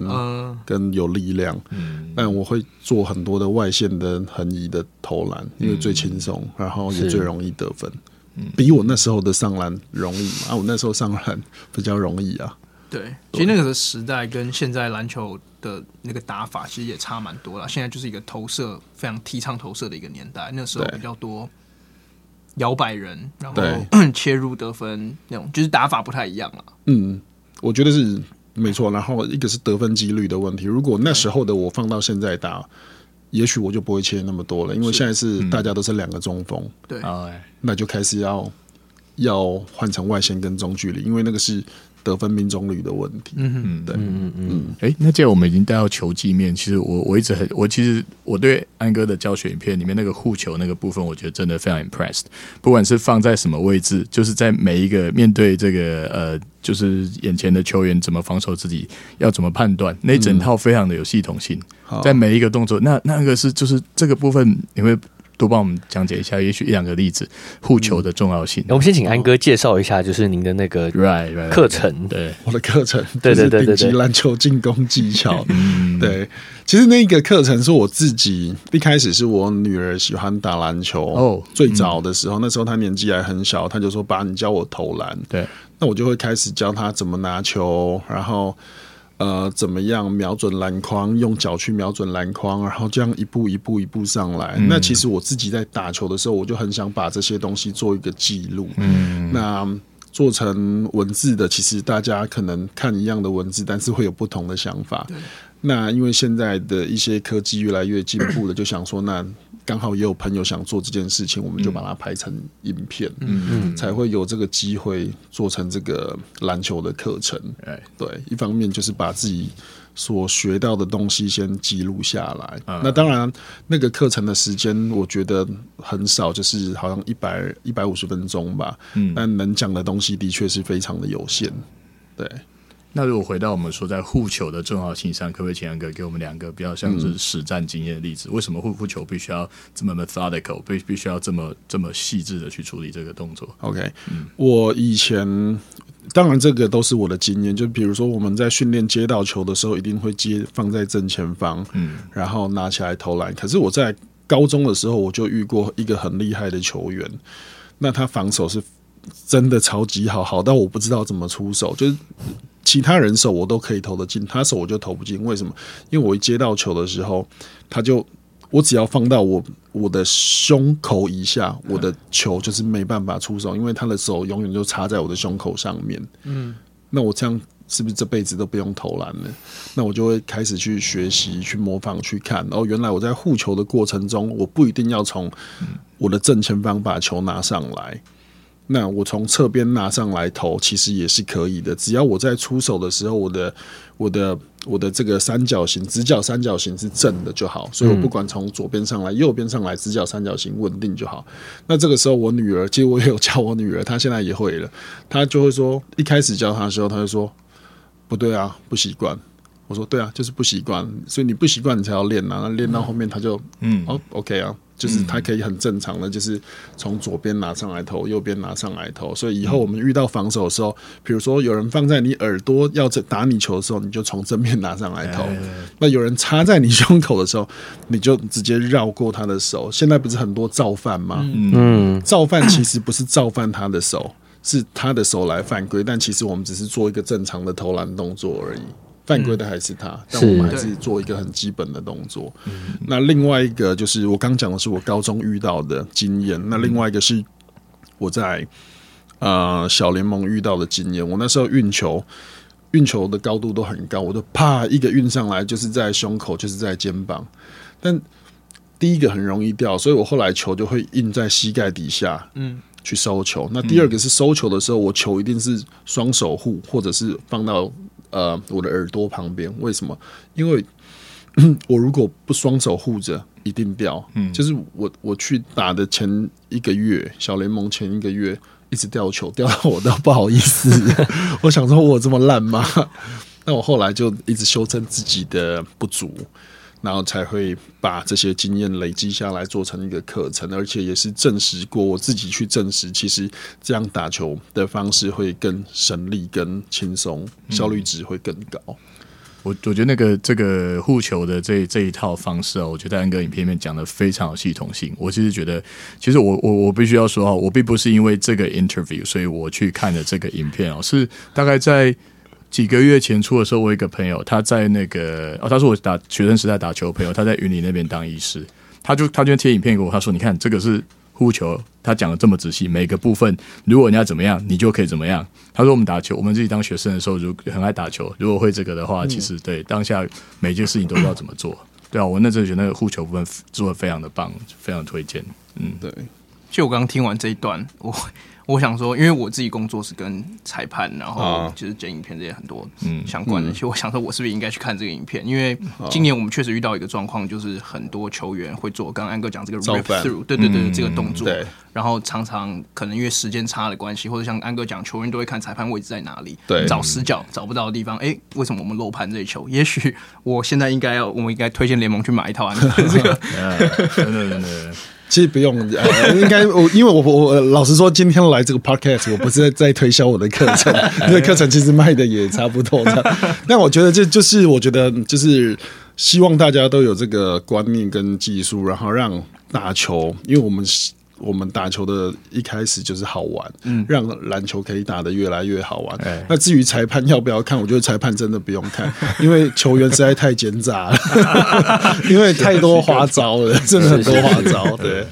[0.66, 1.60] 跟有力量。
[1.70, 7.92] 嗯但我会做很多的外线的横移的投篮，因为最轻松，然后也最容易得分。
[8.56, 10.56] 比我那时候的上篮容易嘛？
[10.56, 11.42] 我那时候上篮
[11.72, 12.58] 比较容易啊。
[12.90, 17.68] 对，其实那个的时代跟现在篮球的那个打法其实也差蛮多了。
[17.68, 21.50] 现在就是一个投射非常提倡投射的一个年代，那时候比较多。
[22.56, 23.62] 摇摆人，然后
[24.14, 26.64] 切入得分那种，就是打法不太一样了。
[26.86, 27.22] 嗯，
[27.62, 28.22] 我觉得是
[28.54, 28.92] 没错。
[28.92, 30.66] 然后一个是得分几率的问题。
[30.66, 32.64] 如果那时候的我放到现在打，
[33.32, 37.02] 也许我就不会切那么多了，因为现在是大家都是两个中锋，对，
[37.62, 38.52] 那就开始要
[39.16, 41.64] 要换成外线跟中距离，因为那个是。
[42.04, 52.24] 得分命中率的问题，嗯嗯，对，嗯嗯嗯，哎、欸，那既然我们已经带到球技面，其实我我一直很，我其实我对安哥的教学影片里面那个护球那个部分，我觉得真的非常 impressed。
[52.62, 58.88] 不管是放在什么位置，就是在每一个面对这个呃，就是眼前的球员怎么防守自己，
[59.20, 61.60] 要怎么判断，那一整套非常的有系统性，
[61.92, 64.98] 嗯、在每一个动作，那那个是就是这个部分你会。
[65.38, 67.28] 多帮我们讲解一下，也许一两个例子
[67.62, 68.64] 护球的重要性。
[68.70, 70.90] 我们先请安哥介绍一下，就是您的那个
[71.50, 72.08] 课程。
[72.08, 75.46] 对，我的课程，对对对对，顶级篮球进攻技巧。
[76.00, 76.28] 对，
[76.66, 85.46] 其实那个课程是我自己一开始是我女儿喜欢打篮球哦，最早的时候，那时候她年纪还很小，她就说：“爸，你教我投篮。”对，
[85.80, 88.56] 那我就会开始教她怎么拿球，然后。
[89.18, 91.18] 呃，怎么样瞄准篮筐？
[91.18, 94.56] 用脚去瞄准篮筐，然后这样一步一步一步上来。
[94.58, 98.68] 嗯、那其实我自己在打球的时候，我就很想把这些东西做一个记录。
[98.78, 99.68] 嗯，那
[100.12, 105.06] 做成文字的，其实大家可能看一样的文字，但是会有不同的想法。
[105.08, 105.18] 对
[105.62, 109.26] 那因为现在的一些科技越来越进步了，就想说那。
[109.66, 112.34] 刚好也有朋友想做这件事情，我们就把它拍成
[112.64, 117.40] 影片，嗯嗯，才会有这个机会做成这个篮球的课程。
[117.66, 119.50] 哎，对，一方面就是把自己
[119.96, 122.60] 所学到的东西先记录下来。
[122.84, 123.32] 那当然，
[123.68, 125.48] 那个课程的时间我觉得
[125.78, 128.78] 很少，就是好像一百一百五十分钟吧。
[128.96, 131.52] 嗯，但能讲的东西的确是非常的有限。
[132.18, 132.30] 对。
[132.96, 138.30] 那如果回到我们说在护球的重要性上，可不可以请安哥给我们两个比较像是实战经验的例子？
[138.30, 145.26] 嗯、为什么护护球必须要这么 methodical，必必须要这么这么细致的去处理这个动作？OK，嗯，我以前
[146.14, 153.34] 当然这个都是我的经验，就比如说我们在训练接到球的时候，一定会接放在正前方，嗯，然后拿起来投篮。
[153.34, 153.96] 可是我在
[154.28, 157.10] 高中的时候，我就遇过一个很厉害的球员，
[157.80, 158.62] 那他防守是
[159.26, 161.96] 真的超级好，好到我不知道怎么出手，就是。
[162.64, 165.24] 其他人手我都可以投得进，他手我就投不进。
[165.24, 165.54] 为什么？
[165.90, 167.28] 因为我一接到球的时候，
[167.70, 168.06] 他就
[168.50, 176.02] 我只要放到我我的胸口以下，我的球就是没办法出手，因为他的手永远就插在我的胸口上面。
[176.24, 176.56] 嗯，
[176.90, 179.30] 那我这样是不是这辈子都不用投篮了？
[179.76, 182.46] 那我就会开始去学习、去模仿、去看。
[182.50, 185.30] 然后原来我在护球的过程中，我不一定要从
[185.98, 188.02] 我的正前方把球拿上来。
[188.68, 191.76] 那我从侧边拿上来投，其实也是可以的。
[191.76, 193.54] 只要我在出手的时候，我的
[193.98, 197.70] 我的我的这个三角形直角三角形是正的就好。
[197.74, 201.26] 所以我不管从左边上来、右边上来，直角三角形稳定就好。
[201.68, 204.72] 那这个时候，我女儿其实我也有教我女儿，她现在也会了。
[205.10, 207.30] 她就会说，一开始教她的时候，她就说
[208.08, 209.18] 不对啊，不习惯。
[209.68, 212.40] 我说对啊，就是不习惯，所以你不习惯，你才要练啊。
[212.44, 214.56] 那练到后面，她就嗯，哦，OK 啊。
[214.78, 216.40] 就是他可以很正常的，就是
[216.76, 219.14] 从左边拿上来投，右边拿上来投。
[219.16, 225.24] 所以以后我们遇到防守的时候，比如说有人放在你耳朵要打你球的时候，你就从正面拿上来投。
[225.80, 227.48] 那有人插在你胸口的时候，
[227.88, 229.72] 你就直接绕过他的手。
[229.72, 231.20] 现在不是很多造犯吗？
[231.34, 235.84] 嗯，造犯其实不是造犯他的手，是他的手来犯规。
[235.84, 238.62] 但其实我们只是做一个正常的投篮动作而已。
[239.06, 242.34] 犯规的还是他，但我们还是做一个很基本的动作。
[242.88, 247.22] 那另外一个就是我刚讲的是我高中遇到的经验，那另外一个是
[247.98, 248.48] 我在
[249.20, 251.06] 呃小联盟遇到的经验。
[251.06, 252.02] 我那时候运球，
[252.72, 257.28] 运球的高度都很高，我都啪一个运上来就是在胸口，就是在肩膀。
[257.82, 258.00] 但
[258.80, 263.50] 第一个很容易掉，所以我后来球就会印在膝盖底下，嗯，去收球。
[263.52, 267.70] 那第二个是收球的时候，我球一定是双手护，或者是放到。
[268.14, 269.98] 呃，我的耳朵旁边，为什么？
[270.36, 270.64] 因为
[271.68, 274.08] 我如果不双手护着，一定掉。
[274.14, 278.40] 嗯，就是我我去打的前一个月，小联盟前一个月，
[278.70, 280.70] 一直掉球，掉到我都不好意思。
[281.42, 282.64] 我想说，我这么烂吗？
[283.46, 286.16] 那我后来就一直修正自己的不足。
[286.84, 293.30] 然后才会把这些经验累积下来，做成一个课程，而且也是证实过，我自己去证实，其实
[293.62, 298.60] 这样打球的方式会更省力、更轻松，效率值会更高。
[298.68, 298.76] 嗯、
[299.44, 304.94] 我我觉得那个这个护球的这这一套方式啊，我觉得安哥影片里面讲的非常有系统性。
[304.98, 305.64] 我其实觉得，
[306.02, 311.96] 其实我我我必须要说啊，我并不是因为这个 interview 所以我去看的这个影片哦，是大概在。
[312.54, 318.46] 几个月前出的时候，我有一个朋友，他在那个哦，他是我打学生时代打球的朋友，他在云林那边当医师，
[318.84, 320.80] 他就他就贴影片给我，他说：“你看这个是
[321.14, 323.36] 护球，他讲的这么仔细，每个部分
[323.66, 330.06] 如果你要怎么样，你就可以怎么样。”他说：“我们打球，我们自己当学生的时候，如很爱打球，如果会这个的话，其实对当下
[330.40, 331.58] 每件事情都知道怎么做。
[331.90, 335.26] 对啊，我那阵觉得那个护球部分做的非常的棒，非常推荐。
[335.56, 335.92] 嗯，对。
[336.52, 337.92] 就我刚刚听完这一段，我。
[338.46, 342.68] 我想说，因为我自己工作是跟裁判，然后就是剪影片这些很多
[343.06, 343.52] 相关的。
[343.52, 345.26] 其实我想说，我是不是应该去看这个影片？
[345.26, 345.58] 因为
[345.90, 351.28] 今年我们确实遇到一个状况，就是很多球员会做刚刚安哥讲这个 rip through，对对对，这个动作。
[351.72, 357.98] 然后常常可能因为时间差的关系，或者像安哥讲，球员都会看裁判位置在哪里，对，找死角找不到的地方。
[357.98, 359.48] 哎，为什么我们漏判这一球？
[359.50, 363.20] 也许我现在应该要，我们应该推荐联盟去买一套安哥这个。
[363.96, 364.74] 真的真的。
[365.10, 370.74] 其实不用，呃、应该我 因为我我老实说，今天来这个 podcast，我不是在在推销我的课程，
[371.08, 372.84] 因 为课程其实卖的也差不多。
[373.48, 375.56] 但我觉得这就是我觉得就是
[375.98, 380.66] 希望大家都有这个观念跟技术，然后让打球，因为我们。
[381.20, 385.96] 我们打球的一开始就是好玩，嗯，让篮球可以打得越来越好玩。
[386.00, 388.92] 欸、那至于裁判要不要看，我觉得裁判真的不用看，
[389.22, 390.98] 因为球员实在太奸诈了，
[392.10, 394.76] 因为太多花招了，真的很多花招。
[394.78, 395.06] 对，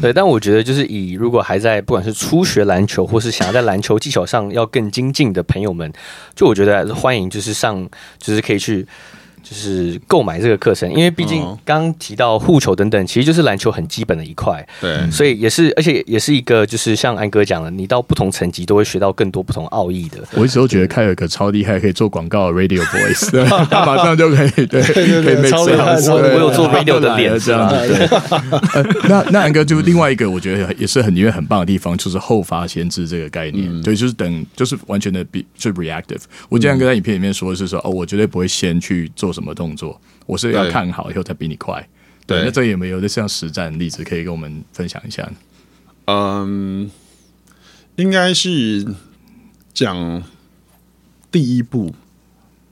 [0.00, 5.90] 对，但我觉得就是以如果还在不管是初学篮球，或是想要在篮球技巧上要更精进的朋友们，
[6.34, 7.88] 就我觉得还是欢迎，就是上，
[8.18, 8.86] 就是可以去。
[9.48, 14.66] 就是购买这个课程，因为毕竟刚刚提到护球等等，其实就是篮球很基本的一块。
[14.80, 20.18] 对，所以也是，而且也是一个，就是像安哥讲的，你到不同层级都会学到更多不同奥义的。
[20.32, 23.30] 我一直都觉得凯尔可超厉害，可以做广告的 radio voice，
[23.70, 24.82] 他马上就可以，对
[25.22, 25.94] 可以，超厉害。
[25.94, 29.08] 我有做 radio 的脸， 这样对。
[29.08, 33.80] 那那安哥就另外一个，我觉得也是很因为很棒的地方，就是后发先知这个概念。
[33.82, 36.22] 对，就是等，就是完全的比是 reactive。
[36.48, 39.32] 我经常跟在影片里面说的是说，哦，我绝对不会先去做。
[39.36, 40.00] 什么动作？
[40.26, 41.86] 我是要看好以后才比你快。
[42.26, 45.30] 对，对那这有没有这像实战例子可以跟我们分享一下？
[46.06, 46.90] 嗯，
[47.96, 48.84] 应该是
[49.72, 50.22] 讲
[51.30, 51.94] 第一步，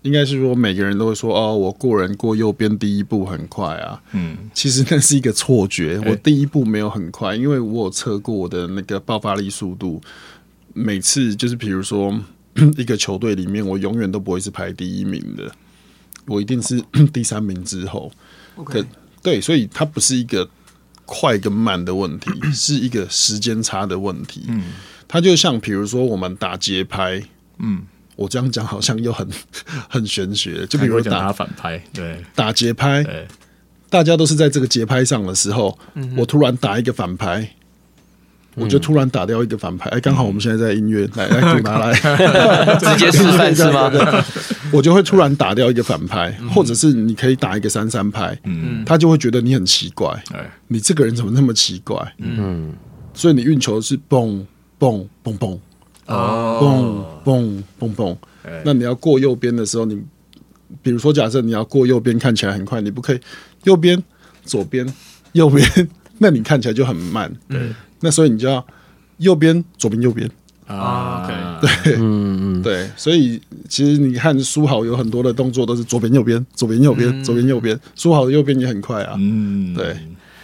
[0.02, 4.02] 应该是说每个人都会说哦，我过人过右边第一步很快啊。
[4.12, 10.00] 嗯，其实那是一个错觉，我第一步没有很快，因为我有测过我的那个爆发力速度。
[10.72, 12.12] 每次就是比如说
[12.76, 15.54] 一个球队里面，我永远都不会是排第一名的。
[16.27, 18.11] 我一定是 第三名之后
[18.57, 18.85] ，OK，
[19.22, 20.49] 对，所以它不是一个
[21.05, 24.45] 快跟慢的问题， 是一个时间差的问题。
[24.49, 24.62] 嗯，
[25.07, 27.22] 它就像比如说我们打节拍，
[27.59, 27.83] 嗯，
[28.16, 29.29] 我这样讲好像又很
[29.89, 33.05] 很玄学，就比如打反拍，对，打节拍，
[33.91, 35.79] 大家都是在这个节拍上的时候，
[36.16, 37.55] 我突然打一个反拍，
[38.55, 41.92] 我就突然打掉一个反派，哎，刚好我们现在在音乐，来来，拿 来，
[42.78, 43.90] 直接示范是吗？
[44.72, 50.09] 我就会突然打掉一个反派，或者是你可以打一个三三拍，嗯，他就会觉得你很奇怪，
[50.68, 51.96] 你这个人怎么那么奇怪？
[52.18, 52.72] 嗯，
[53.12, 54.46] 所以你运球是蹦
[54.78, 55.59] 蹦蹦蹦，
[56.07, 56.59] 哦，
[57.24, 58.16] 蹦蹦蹦蹦，
[58.64, 60.00] 那你要过右边的时候，你
[60.82, 63.20] 比如说假设你要过右边看起来很快，你不可以
[63.64, 64.02] 右边、
[64.44, 64.86] 左边、
[65.32, 65.64] 右边，
[66.18, 67.61] 那你看起来就很慢，对。
[68.05, 68.64] 那所以你就要
[69.16, 70.30] 右边、左边、右边。
[70.66, 73.38] 啊，对，嗯嗯，对，所以
[73.68, 79.94] 其实你看书豪有很多的动作都是左边、右边、左边、右边、左边、右边，书豪的右边也很快啊，嗯，对。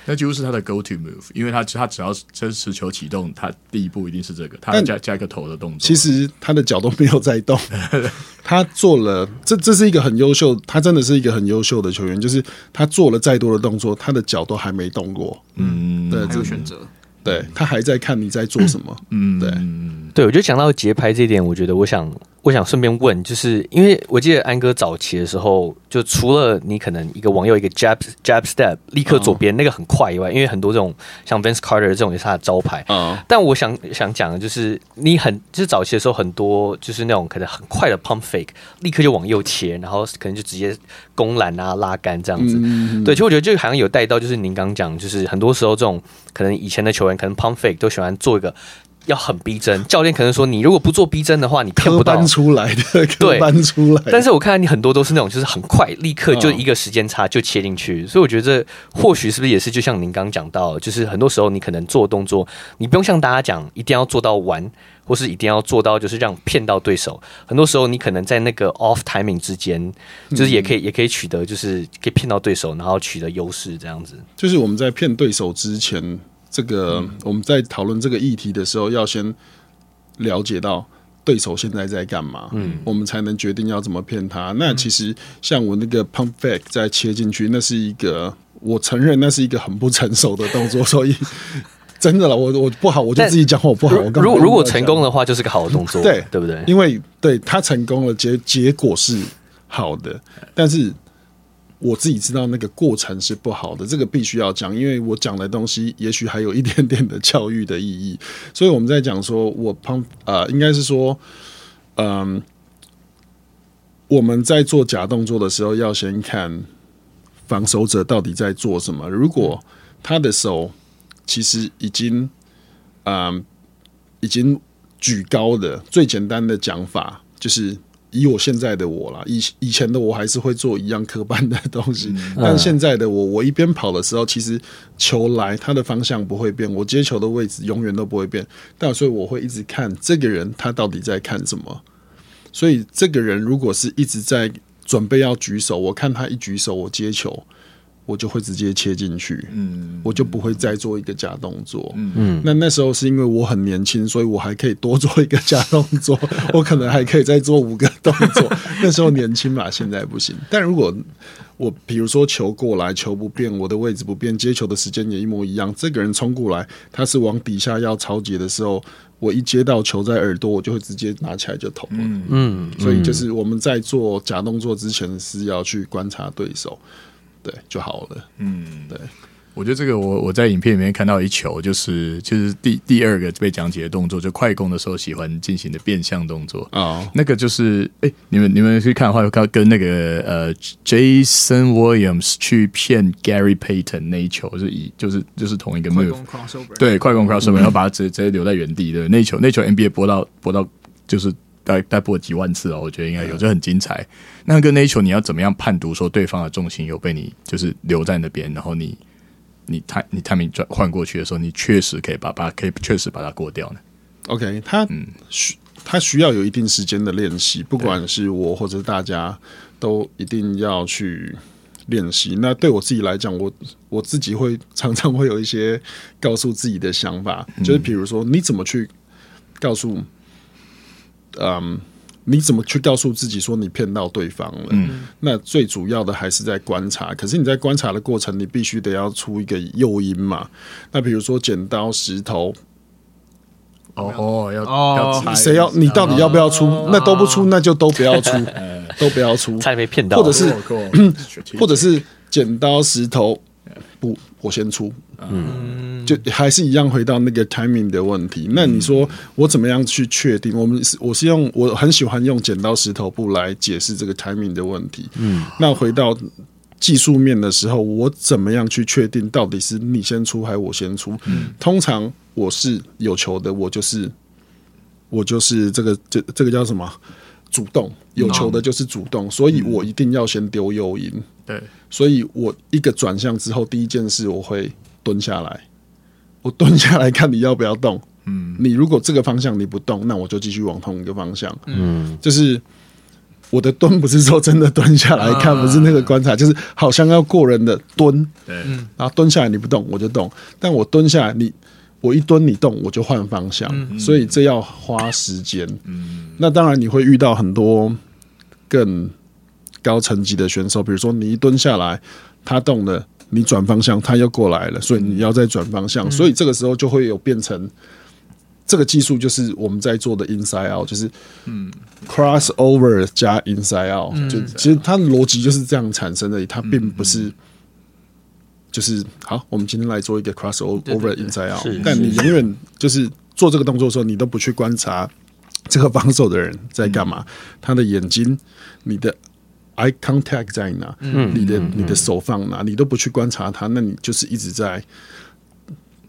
[0.04, 5.78] 那几乎是他的 go to move，因为他他只要真实球启动，他第一步一定是这个，他加加一个头的动作。
[5.78, 7.58] 其实他的脚都没有在动，
[8.44, 15.40] 他做了这这是一个很优秀，他真的是一个很优秀的球员，就是他做了再多的动作，他的脚都还没动过。
[15.54, 16.76] 嗯，对，还有选择。
[17.22, 18.96] 对，他还在看你在做什么。
[19.10, 19.50] 嗯，对，
[20.14, 22.10] 对，我就讲到节拍这一点，我觉得我想。
[22.42, 30.94] 我想顺便问，就是因为我记得安哥早期的时候，就除了你可能一个往右一个 jab jab step 立刻左边那个很快以外，因为很多这种
[31.26, 32.82] 像 Vince Carter 这种也是他的招牌。
[33.28, 38.48] 但我想想讲的就是，你很就是早期的时候很多就是那种可能很快的 pump fake，
[38.80, 40.74] 立刻就往右切，然后可能就直接
[41.14, 42.58] 攻篮啊拉杆这样子。
[43.04, 48.54] 对，其实我觉得这个好像有带到，就是您刚讲，就是很多时候这种可能以前的球员可能 pump fake 都喜欢做一个。
[49.10, 54.02] 要很逼真，教练可能说你如果不做逼真的话，你骗不到出来的，对，搬出来。
[54.10, 62.46] 但是我看你很多都是那种，就是很快，立刻就一个时间差就切进去，所以我觉得或许是不是也是就像您刚讲到，就是很多时候你可能做动作，
[62.78, 64.70] 你不用像大家讲一定要做到完，
[65.04, 67.20] 或是一定要做到就是让骗到对手。
[67.46, 69.92] 很多时候你可能在那个 off timing 之间，
[70.30, 74.14] 就是也可以也可以取得，就是可以骗到对手，然后取得优势这样子。
[74.36, 76.18] 就是我们在骗对手之前。
[76.50, 79.34] 这个我们在讨论这个议题的时候，要先
[80.18, 80.84] 了解到
[81.24, 84.52] 对手现在在干嘛，嗯，我们才能决定要怎么骗他。
[84.58, 91.14] 那其实像我那个 pump fake 再切进去，那是一个我承认那是一个很不成熟的动作， 所以
[92.00, 93.96] 真的了，我我不好，我就自己讲我不好。
[93.96, 96.64] 我如果如果成功的话，就是个好的动作，对对不对？
[96.66, 99.16] 因为对他成功了，结结果是
[99.68, 100.20] 好的，
[100.52, 100.92] 但是。
[101.80, 108.18] 我自己知道那个过程是不好的，这个必须要讲，因为我讲的东西也许还有一点点的教育的意义，
[108.52, 111.18] 所以我们在讲说，我旁呃，应该是说，
[111.94, 112.42] 嗯、
[114.08, 116.62] 我们在做假动作的时候，要先看
[117.46, 119.08] 防守者到底在做什么。
[119.08, 119.64] 如果
[120.02, 120.70] 他的手
[121.24, 122.28] 其实已经，
[123.04, 123.42] 嗯、
[124.20, 124.60] 已经
[124.98, 127.78] 举高的，最简单的讲法就是。
[128.10, 134.60] 以我现在的我啦，以以前的我还是会做一样科班的东西，嗯、 但现在的我，我一边跑的时候，其实
[134.98, 138.46] 球来它的方向不会变，我接球的位置永远都不会变，
[138.76, 141.82] 但所以我会一直看这个人他到底在看什么，
[142.52, 144.50] 所以这个人如果是一直在
[144.84, 147.44] 准备要举手，我看他一举手，我接球。
[148.10, 156.18] 我就会直接切进去，嗯，我就不会再做一个假动作，嗯，那那时候是因为我很年轻，所以我还可以多做一个假动作，
[156.52, 158.52] 我可能还可以再做五个动作。
[158.82, 160.34] 那时候年轻嘛，现在不行。
[160.50, 160.92] 但如果
[161.56, 168.82] 我比如说球过来，球不变，我的位置不变，接球的时间也一模一样，这个人冲过来，他是往底下要抄截的时候，
[169.20, 172.70] 我一接到球在耳朵，我就会直接拿起来就投了，嗯嗯。
[172.80, 176.76] 所以就是我们在做假动作之前是要去观察对手。
[177.42, 178.24] 对就好了。
[178.38, 178.98] 嗯，对，
[179.54, 186.80] 我觉得这个我我在影片里面看到一球，就是就是第第二个被讲解的动作，就快攻的时候喜欢进行的变向动作啊。
[186.80, 196.16] 哦、那个就是，哎，你们你们去看的话，看跟那个呃，Jason Williams 去骗 Gary Payton 那一球是以就是就是同一个 move，
[196.78, 200.66] 对，快攻 crossover，然后把它直接直接留在原地的那球，那球 NBA 播到播到
[201.06, 201.32] 就是。
[201.82, 204.06] 大概播几万次哦，我觉得应该有，这很精彩。
[204.44, 208.96] 那个那球你要怎么样判读说对方的重心有被你就是留在那边，然后你
[209.66, 213.78] 你他你他们转换过去的时候，你确实可以把把可以确实把它过掉呢
[214.26, 219.38] ？OK，他嗯需他需要有一定时间的练习，不管是我或者大家
[219.78, 221.36] 都一定要去
[221.86, 222.36] 练习。
[222.40, 223.52] 那对我自己来讲，我
[223.88, 225.80] 我自己会常常会有一些
[226.18, 228.88] 告诉自己的想法，就是比如说你怎么去
[229.60, 230.02] 告诉。
[231.38, 231.78] 嗯，
[232.24, 234.66] 你怎么去告诉自己说你骗到对方了？
[234.70, 237.14] 嗯，那最主要的还是在观察。
[237.14, 240.48] 可是你在观察的过程，你必须得要出一个诱因嘛。
[240.92, 242.52] 那比如说剪刀石头，
[243.94, 246.88] 哦，要要，谁要你到底要不要出？
[246.90, 248.30] 那都不出，那就都不要出，
[248.98, 250.18] 都不要出，才被骗到。
[250.18, 250.54] 或者是，
[251.58, 253.40] 或者是剪刀石头，
[253.98, 254.92] 不，我先出。
[255.30, 255.88] 嗯。
[256.06, 258.48] 就还是一样回到那个 timing 的问题。
[258.50, 260.52] 那你说我怎么样去确定？
[260.56, 265.08] 我们是我是用我很喜欢用剪刀石头布来解释这个 timing 的问题。
[265.18, 266.16] 嗯，那回到
[266.80, 271.16] 技术面的时候，我怎么样去确定到底是你先出还是我先出？
[271.26, 274.10] 嗯，通常我是有球的，我就是
[275.10, 276.92] 我就是这个这这个叫什么？
[277.50, 281.12] 主动有球的就是主动，所以我一定要先丢诱因。
[281.44, 284.70] 对，所以我一个转向之后，第一件事我会
[285.10, 285.60] 蹲下来，
[286.42, 288.00] 我蹲下来看你要不要动。
[288.26, 291.52] 嗯，你如果这个方向你不动，那我就继续往同一个方向。
[291.66, 292.60] 嗯，就是
[293.50, 298.24] 我的蹲不是说真的蹲下来看，不是那个观察，就是好像要过人的蹲。
[298.46, 298.54] 对，
[298.96, 300.30] 然后蹲下来你不动，我就动。
[300.60, 301.52] 但我蹲下来你。
[302.02, 305.68] 我一蹲你动，我就换方向，嗯、所以这要花时间。
[305.84, 307.94] 嗯、那当然你会遇到很多
[308.68, 309.10] 更
[309.82, 312.00] 高层级的选手，比如说你一蹲下来，
[312.42, 317.70] 他动了，你转方向，他又过来了，所以你要再转方向，嗯、所以这个时候就会有变成
[318.66, 321.10] 这个技术，就是我们在做的 inside out，就是
[321.46, 321.70] 嗯。
[322.08, 327.32] cross over 加 inside out，、嗯、就其实它的逻辑就是这样产生的，它并不是。
[328.72, 335.10] 就是好，我们今天来做一个 crossover inside out，但你永远就是做这个动作的时候，你都不去观察
[335.68, 337.26] 这个防守的人在干嘛，嗯、
[337.60, 338.38] 他的眼睛、
[338.84, 339.12] 你的
[339.80, 344.82] eye contact 在哪，嗯、你的你的手放哪，你都不去观察它，那你就是一直在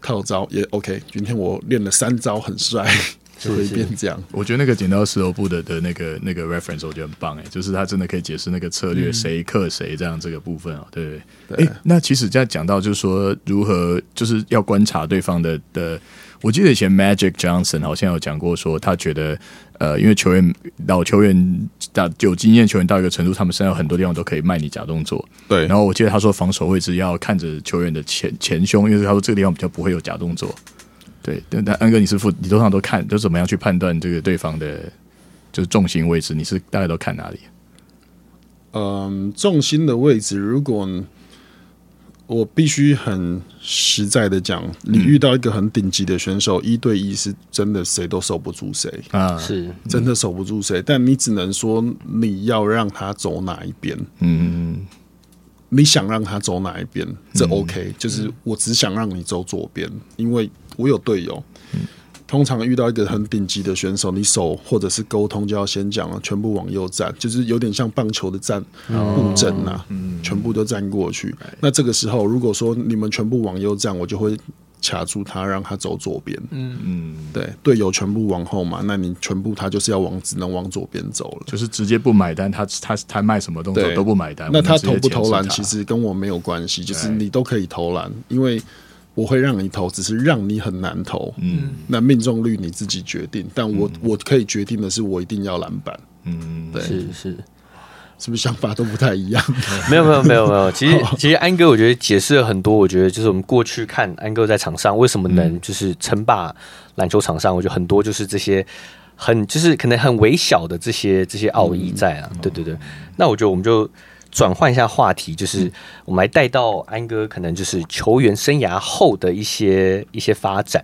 [0.00, 1.02] 套招也 OK。
[1.10, 2.86] 今天我练了三招，很帅。
[3.42, 11.18] 就会变这样，我觉得那个剪刀石头布的的那个那个 reference 我觉得很棒哎，就是他真的可以解释那个策略谁克谁这样这个部分啊，对
[11.48, 11.66] 不对？
[11.66, 16.00] 哎，那其实在讲到就是说如何就是要观察对方的的，
[16.42, 19.38] 我记得以前 Magic Johnson 好像有讲过说他觉得
[19.78, 20.54] 呃，因为球员
[20.86, 25.66] 老球员到有经验球员到一个程度，他们身上有很多地方都可以卖你假动作，对。
[25.66, 30.54] 然后我记得他说防守位置要看着球员的前前胸，因为他说这个地方比较不会有假动作。
[31.22, 34.80] 对，但但安哥，你是副，你通常都看，都怎么样去判断这个对方的，
[35.52, 36.34] 就是重心位置？
[36.34, 37.38] 你是大概都看哪里？
[38.72, 40.88] 嗯，重心的位置，如果
[42.26, 50.82] 我必须很实在的讲，你遇到一个很顶级的选手，嗯、一对一是真的谁都守不住谁啊，是真的守不住谁。
[50.84, 54.86] 但你只能说你要让他走哪一边，嗯。
[55.74, 57.06] 你想让他走哪一边？
[57.32, 61.42] 这 OK，、嗯、就是我只想让你走左边，因为我有队友。
[62.32, 69.84] 嗯、通常遇到一个很顶级的选手，你手或者是沟通就要先讲了，全部往右站，就是有点像棒球的站布阵呐，
[70.22, 71.34] 全部都站过去。
[71.40, 74.36] 嗯、那这个时候，如果说你们全部往右站，我就会。
[74.84, 76.36] 卡住他，让他走左边。
[76.50, 82.50] 嗯嗯，对，队友全部往后嘛，那你全部他就是要往，只能往左边走了，就是直接不买单。
[82.50, 84.50] 他他他卖什么东西都不买单。
[84.52, 88.60] 那他投不投篮，其实跟我没有关系，就是你都可以投篮，因为
[89.14, 91.34] 我会让你投，只是让你很难投。
[91.38, 95.98] 嗯，那命中率你自己决定，但我我可以决定的是，我一定要篮板。
[96.24, 97.36] 嗯，对，是是。
[98.18, 99.44] 是不是想法都不太一样？
[99.90, 102.76] 没有没有没有没有，其实 其实安哥我觉得解释了很多。
[102.76, 106.54] 我觉得就是我们过去看安哥在场上为什么能就是称霸
[106.94, 108.64] 篮球场上，我觉得很多就是这些
[109.16, 112.30] 很就是可能很微小的这些这些奥义在啊。
[112.40, 112.76] 对对对，
[113.16, 113.90] 那我觉得我们就。
[114.32, 115.70] 转换一下话题，就是
[116.06, 120.82] 我们来带到安哥，可能就是球员生涯后的一些一些发展，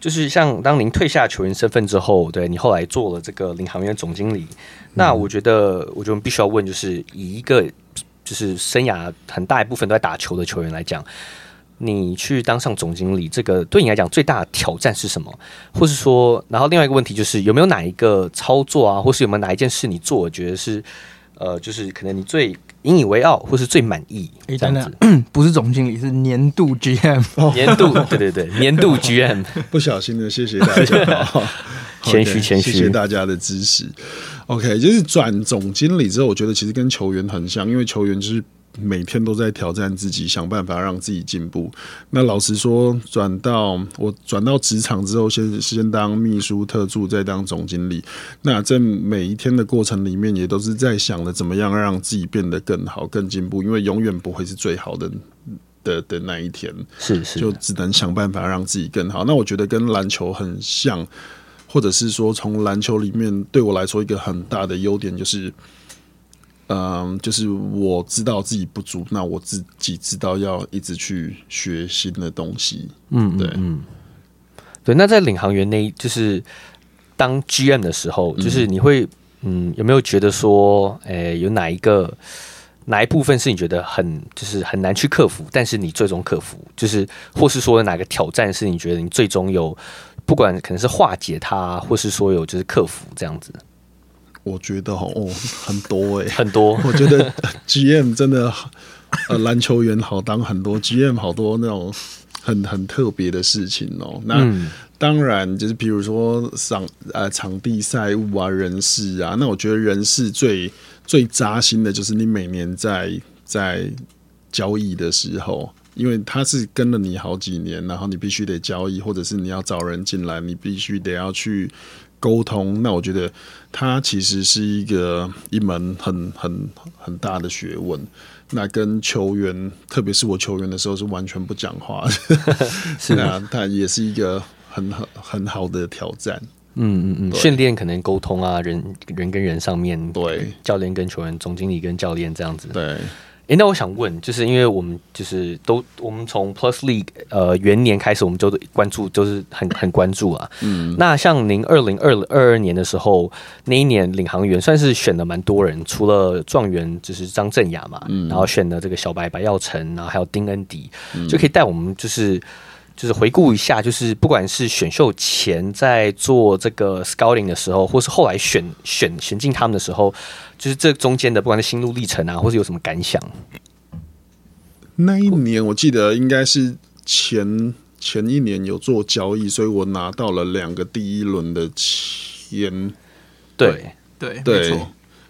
[0.00, 4.46] 就是像当您退下球员身份之后，对你后来做了这个领航员总经理，
[4.94, 7.62] 那我觉得，我觉得我们必须要问，就是以一个
[8.24, 11.04] 就是生涯很大一部分都在打球的球员来讲，
[11.76, 15.38] 你去当上总经理，这个对你来讲最大的挑战是什么？
[15.74, 20.82] 或是说，然后另外一个问题就是有没有哪一个操作啊，或是有没有哪一件事你做，我觉得是
[21.38, 22.56] 呃，就是可能你最。
[22.82, 24.90] 引以为傲，或是最满意，这样子，
[25.32, 27.22] 不是总经理，是年度 GM，
[27.52, 31.28] 年度，对对对， 年度 GM，不小心的，谢谢大家，
[32.04, 33.84] 谦虚谦虚，谢谢大家的支持。
[34.46, 38.42] OK，就是转总经理之后，我觉得其实跟球员很像，因为球员就是。
[38.80, 41.70] 每天都在挑战自己，想办法让自己进步。
[42.10, 48.02] 那老实说，转到我转到职场之后，先先当秘书、特助，再当总经理。
[48.42, 53.62] 那在每一天的过程里面，也都是在想着怎么样让自己变得更好、更进步。
[53.62, 55.10] 因为永远不会是最好的
[55.82, 59.24] 的的那一天，是是，就只能想办法让自己更好。
[59.24, 61.06] 那我觉得跟篮球很像，
[61.66, 65.52] 或者是说，从篮球里面对我来说一个很大的优点就是。
[66.68, 72.88] 嗯，就是我知道自己不足，那我自己知道要一直去学新的东西。
[73.08, 73.80] 嗯，对，嗯，
[74.84, 74.94] 对。
[74.94, 76.42] 那在领航员那，就是
[77.16, 79.08] 当 GM 的时候，就是你会，
[79.40, 82.12] 嗯，有没有觉得说，诶、欸，有哪一个
[82.84, 89.76] 哪一部分是你觉得很就是很难去克服，但是你最终克服，就是或是说哪个挑战是你觉得你最终有
[90.26, 93.50] 不管可能是化解它，或是说有就是克服这样子？
[94.42, 95.28] 我觉得哦，
[95.64, 96.78] 很多哎、欸，很多。
[96.84, 97.32] 我觉得
[97.66, 98.52] GM 真的
[99.28, 101.92] 呃，篮球员好当很多，GM 好多那种
[102.42, 104.20] 很很特别的事情哦。
[104.24, 110.70] 那、嗯、当然就是比如说场呃场地赛务啊，人事啊，那我觉得人事最。
[111.08, 113.90] 最扎心的就是你每年在在
[114.52, 121.70] 交易的时候，因为他是跟了你好几年，然后你必须得交易，或者是你要找人进来，你必须得要去
[122.20, 122.82] 沟通。
[122.82, 123.30] 那我觉得
[123.70, 128.00] 它其实是一个一门很很很大的学问。
[128.50, 132.66] 那跟球员，特别是我球员的时候，是完全不讲话的，
[132.98, 136.40] 是啊，它也是一个很很很好的挑战。
[136.80, 138.82] 嗯嗯嗯，训练可能沟通啊，人
[139.14, 142.96] 人跟人上面，对，教练跟球员，总经理跟教练这样子，对。
[143.48, 150.50] 哎、欸，那我想问，就是因为我们就是都，我们从 Plus League 呃元年开始，我们就关注，就是很很关注啊。
[150.60, 150.94] 嗯。
[150.98, 153.32] 那像您二零二二二年的时候，
[153.64, 162.38] 那一年领航员算是选了蛮多人，除了状元就是张镇雅嘛，嗯，然后选了这个小白白耀成，然后还有丁恩迪，嗯、就可以带我们就是。
[162.98, 170.12] 就是回顾一下，就是不管是选秀前在做这个 scouting 的时候，或是后来选选选进他们的时候，
[170.58, 173.22] 就是这中间的不管是心路历程啊，或是有什么感想。
[174.96, 176.76] 那一年我记得应该是
[177.06, 182.92] 前前一年有做交易，所以我拿到了两个第一轮的签。
[183.56, 184.80] 对对对，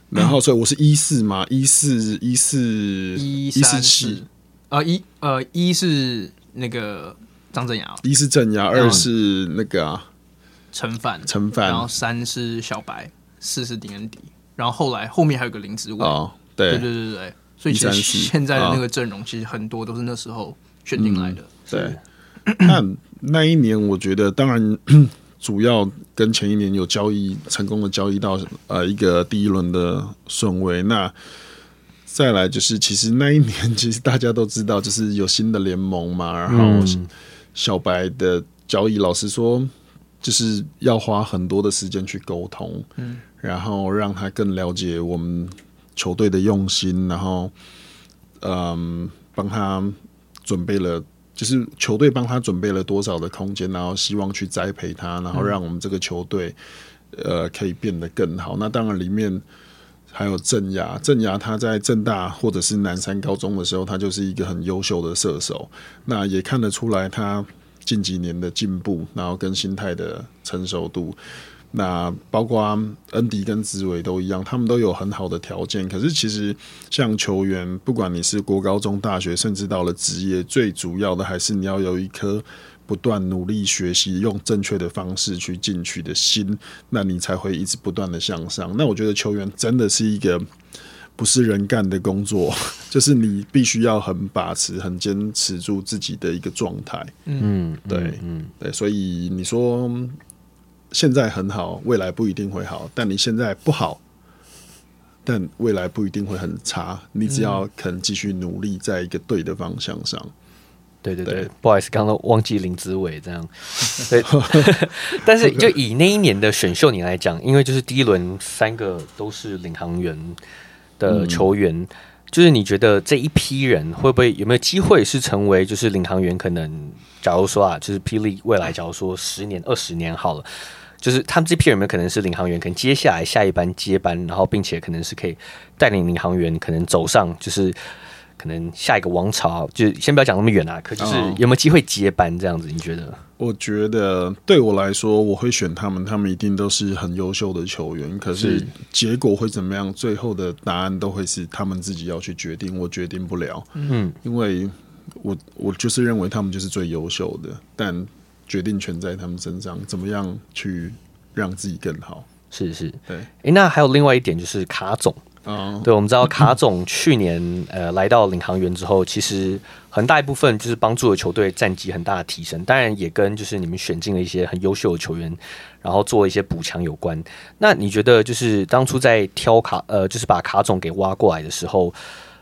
[0.08, 2.58] 然后所以我是一四嘛，一四一四
[3.18, 4.24] 一四七，
[4.70, 7.14] 呃一呃一是那个。
[7.52, 9.98] 张镇雅，一是镇雅，二是那个
[10.70, 14.18] 陈范，陈范，然后三是小白，四是丁恩迪，
[14.54, 16.72] 然后后来后面还有个林志伟，哦，对。
[16.72, 21.42] 对对对对，所以其实现在的那个阵容其实很多都是那时候选进来的。
[21.70, 21.96] 对，
[22.66, 22.84] 那
[23.20, 24.78] 那一年我觉得，当然
[25.40, 31.12] 主要跟前一年有交易成功的交易到呃一个第一轮的顺位，那。
[32.10, 36.32] 再来就是，其实那一年，其实大家都知道，就是有新的联盟嘛。
[36.32, 36.84] 然后
[37.58, 39.68] 小白的交易，老实说，
[40.22, 45.50] 就是要花很多的时间去沟通，嗯，然后让他更了解我们
[45.96, 47.50] 球队的用心，然后，
[48.42, 49.82] 嗯，帮他
[50.44, 51.02] 准备了，
[51.34, 56.54] 就是球队帮他准备了多少的空间，然后希望去栽培他，然后让我们这个球队，
[57.24, 58.56] 呃，可以变得更好。
[58.56, 59.42] 那当然里面。
[60.18, 65.70] 还有郑雅，郑雅他在政大或者是南山高中的时候，他就是一个很优秀的射手。
[66.06, 67.46] 那也看得出来他
[67.84, 71.16] 近几年的进步，然后跟心态的成熟度。
[71.70, 72.76] 那包括
[73.12, 75.88] 恩迪跟子伟都一样，他们都有很好的条件。
[75.88, 76.52] 可是其实
[76.90, 82.42] 像球员，不管你是国高中、大学，甚至到了职业，最主要的还是你要有一颗。
[82.88, 86.58] 不断努力学习，用正确的方式去进取的心，
[86.88, 88.74] 那你才会一直不断的向上。
[88.78, 90.40] 那我觉得球员真的是一个
[91.14, 92.54] 不是人干的工作，
[92.88, 97.06] 就是你必须要很把持、很坚持住自己的一个状态。
[97.26, 98.72] 嗯，对，嗯，对。
[98.72, 99.90] 所以你说
[100.92, 104.00] 现在很好，未来不一定会好；但你现在不好，
[105.24, 106.98] 但未来不一定会很差。
[107.12, 110.26] 你只要肯继续努力，在一个对的方向上。
[111.00, 113.48] 对对对，对不好意思，刚刚忘记林子伟这样。
[114.10, 114.22] 对，
[115.24, 120.18] 但是就以那一年的选秀你来讲，因为就是第一轮三个都是领航员
[120.98, 121.88] 的球员，嗯、
[122.30, 126.36] 就是你觉得这一批人会不会有没有机会是成为就是领航员？
[126.36, 126.90] 可能
[127.22, 130.44] 假如说啊，就是霹雳未来，假如说十年、二十年好了，
[131.00, 132.58] 就是他们这批人有没有可能是领航员？
[132.58, 135.36] 可能接下来下一班接班，然后并且可能是可以
[135.78, 137.72] 带领领航员可能走上就是。
[138.38, 140.80] 可能下一个王朝，就先不要讲那么远啊。
[140.80, 142.68] 可就是有没有机会接班这样子？
[142.68, 143.12] 你觉得？
[143.36, 148.18] 我觉得对我来说，我会选他们，他们一定都是很优秀的球员。
[148.18, 149.92] 可是结果会怎么样？
[149.92, 153.62] 最后的答案都会是他们自己要去决定，我决定不了。
[153.74, 154.68] 嗯，因为
[155.22, 158.06] 我我就是认为他们就是最优秀的，但
[158.48, 160.92] 决定权在他们身上，怎么样去
[161.32, 162.24] 让自己更好？
[162.50, 163.16] 是是，对。
[163.18, 165.14] 诶、欸，那还有另外一点就是卡总。
[165.50, 175.34] 嗯，对，我们知道卡总去年呃来到领航员之后，其实很大一部分就是帮助了球队战绩很大的提升，当然也跟就是你们选进了一些很优秀的球员，
[175.80, 177.24] 然后做一些补强有关。
[177.56, 181.94] 那你觉得就是当初在挑卡呃，就是把卡总给挖过来的时候，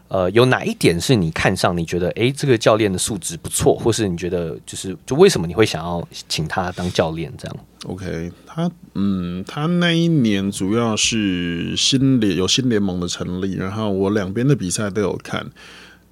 [0.09, 1.77] 呃，有哪一点是你看上？
[1.77, 7.33] 你觉得哎，这个教练的素质不错，或是你觉得就是就为什么你会想要请他当教练？
[7.37, 15.45] 这样？OK，他嗯，他那一年主要是新联有新联盟的成立，然后我两边的比赛都有看。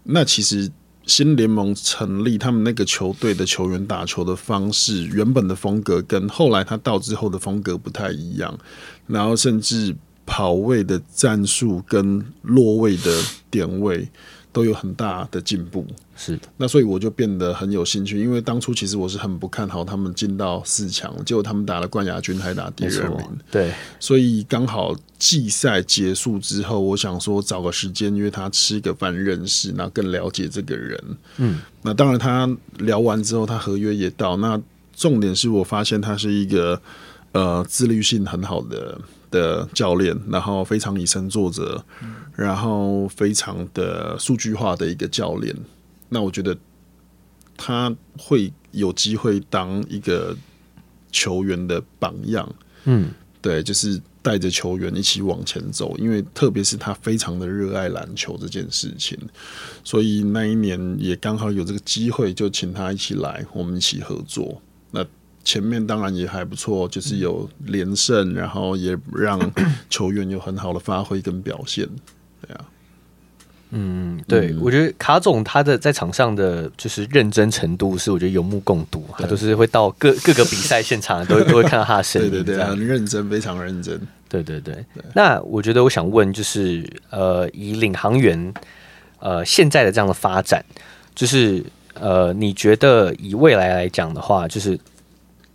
[0.02, 0.68] 那其实
[1.06, 8.58] 新联盟成立，他们那个球队的球员打球的方式，原本的风格跟后来他到之后的风格不太一样，
[9.06, 9.94] 然后甚至。
[10.26, 14.08] 跑位的战术跟落位的点位
[14.52, 15.84] 都有很大的进步，
[16.16, 16.38] 是。
[16.56, 23.26] 那所以我就变得很有兴趣，因为当初其实我是很不看好他们进到四强，结果他们打了冠亚军，还打第二名。
[23.50, 31.02] 对，所以刚好季赛结束之后，我想说找个时间约他吃个饭认识，那更了解这个人。
[31.38, 32.48] 嗯，那当然他
[32.78, 34.36] 聊完之后，他合约也到。
[34.36, 34.60] 那
[34.94, 36.80] 重点是我发现他是一个
[37.32, 38.96] 呃自律性很好的。
[39.34, 41.84] 的教练，然后非常以身作则，
[42.36, 45.52] 然后非常的数据化的一个教练。
[46.08, 46.56] 那我觉得
[47.56, 50.36] 他会有机会当一个
[51.10, 52.48] 球员的榜样。
[52.84, 53.10] 嗯，
[53.42, 55.96] 对，就是带着球员一起往前走。
[55.98, 59.18] 因为特别是他非常的热爱篮球这件事情，
[59.82, 64.62] 所以那一年也刚好有这个机会，就请他一起来，我们一起合作。
[65.44, 65.54] 那。
[65.54, 69.38] 前面当然也还不错，就是有连胜，然后也让
[69.90, 71.86] 球员有很好的发挥跟表现，
[72.40, 72.64] 对啊，
[73.70, 84.74] 嗯，对，嗯、我觉得卡总他的在场上的就是认真程度是我觉得有目共睹，他都是会到各各个比赛现场 都都会看到他的身影，对对对，很认真，非常认真，对对对。
[84.94, 88.54] 对那我觉得我想问就是呃，以领航员
[89.18, 90.64] 呃现在的这样的发展，
[91.14, 94.80] 就是呃，你觉得以未来来讲的话，就是。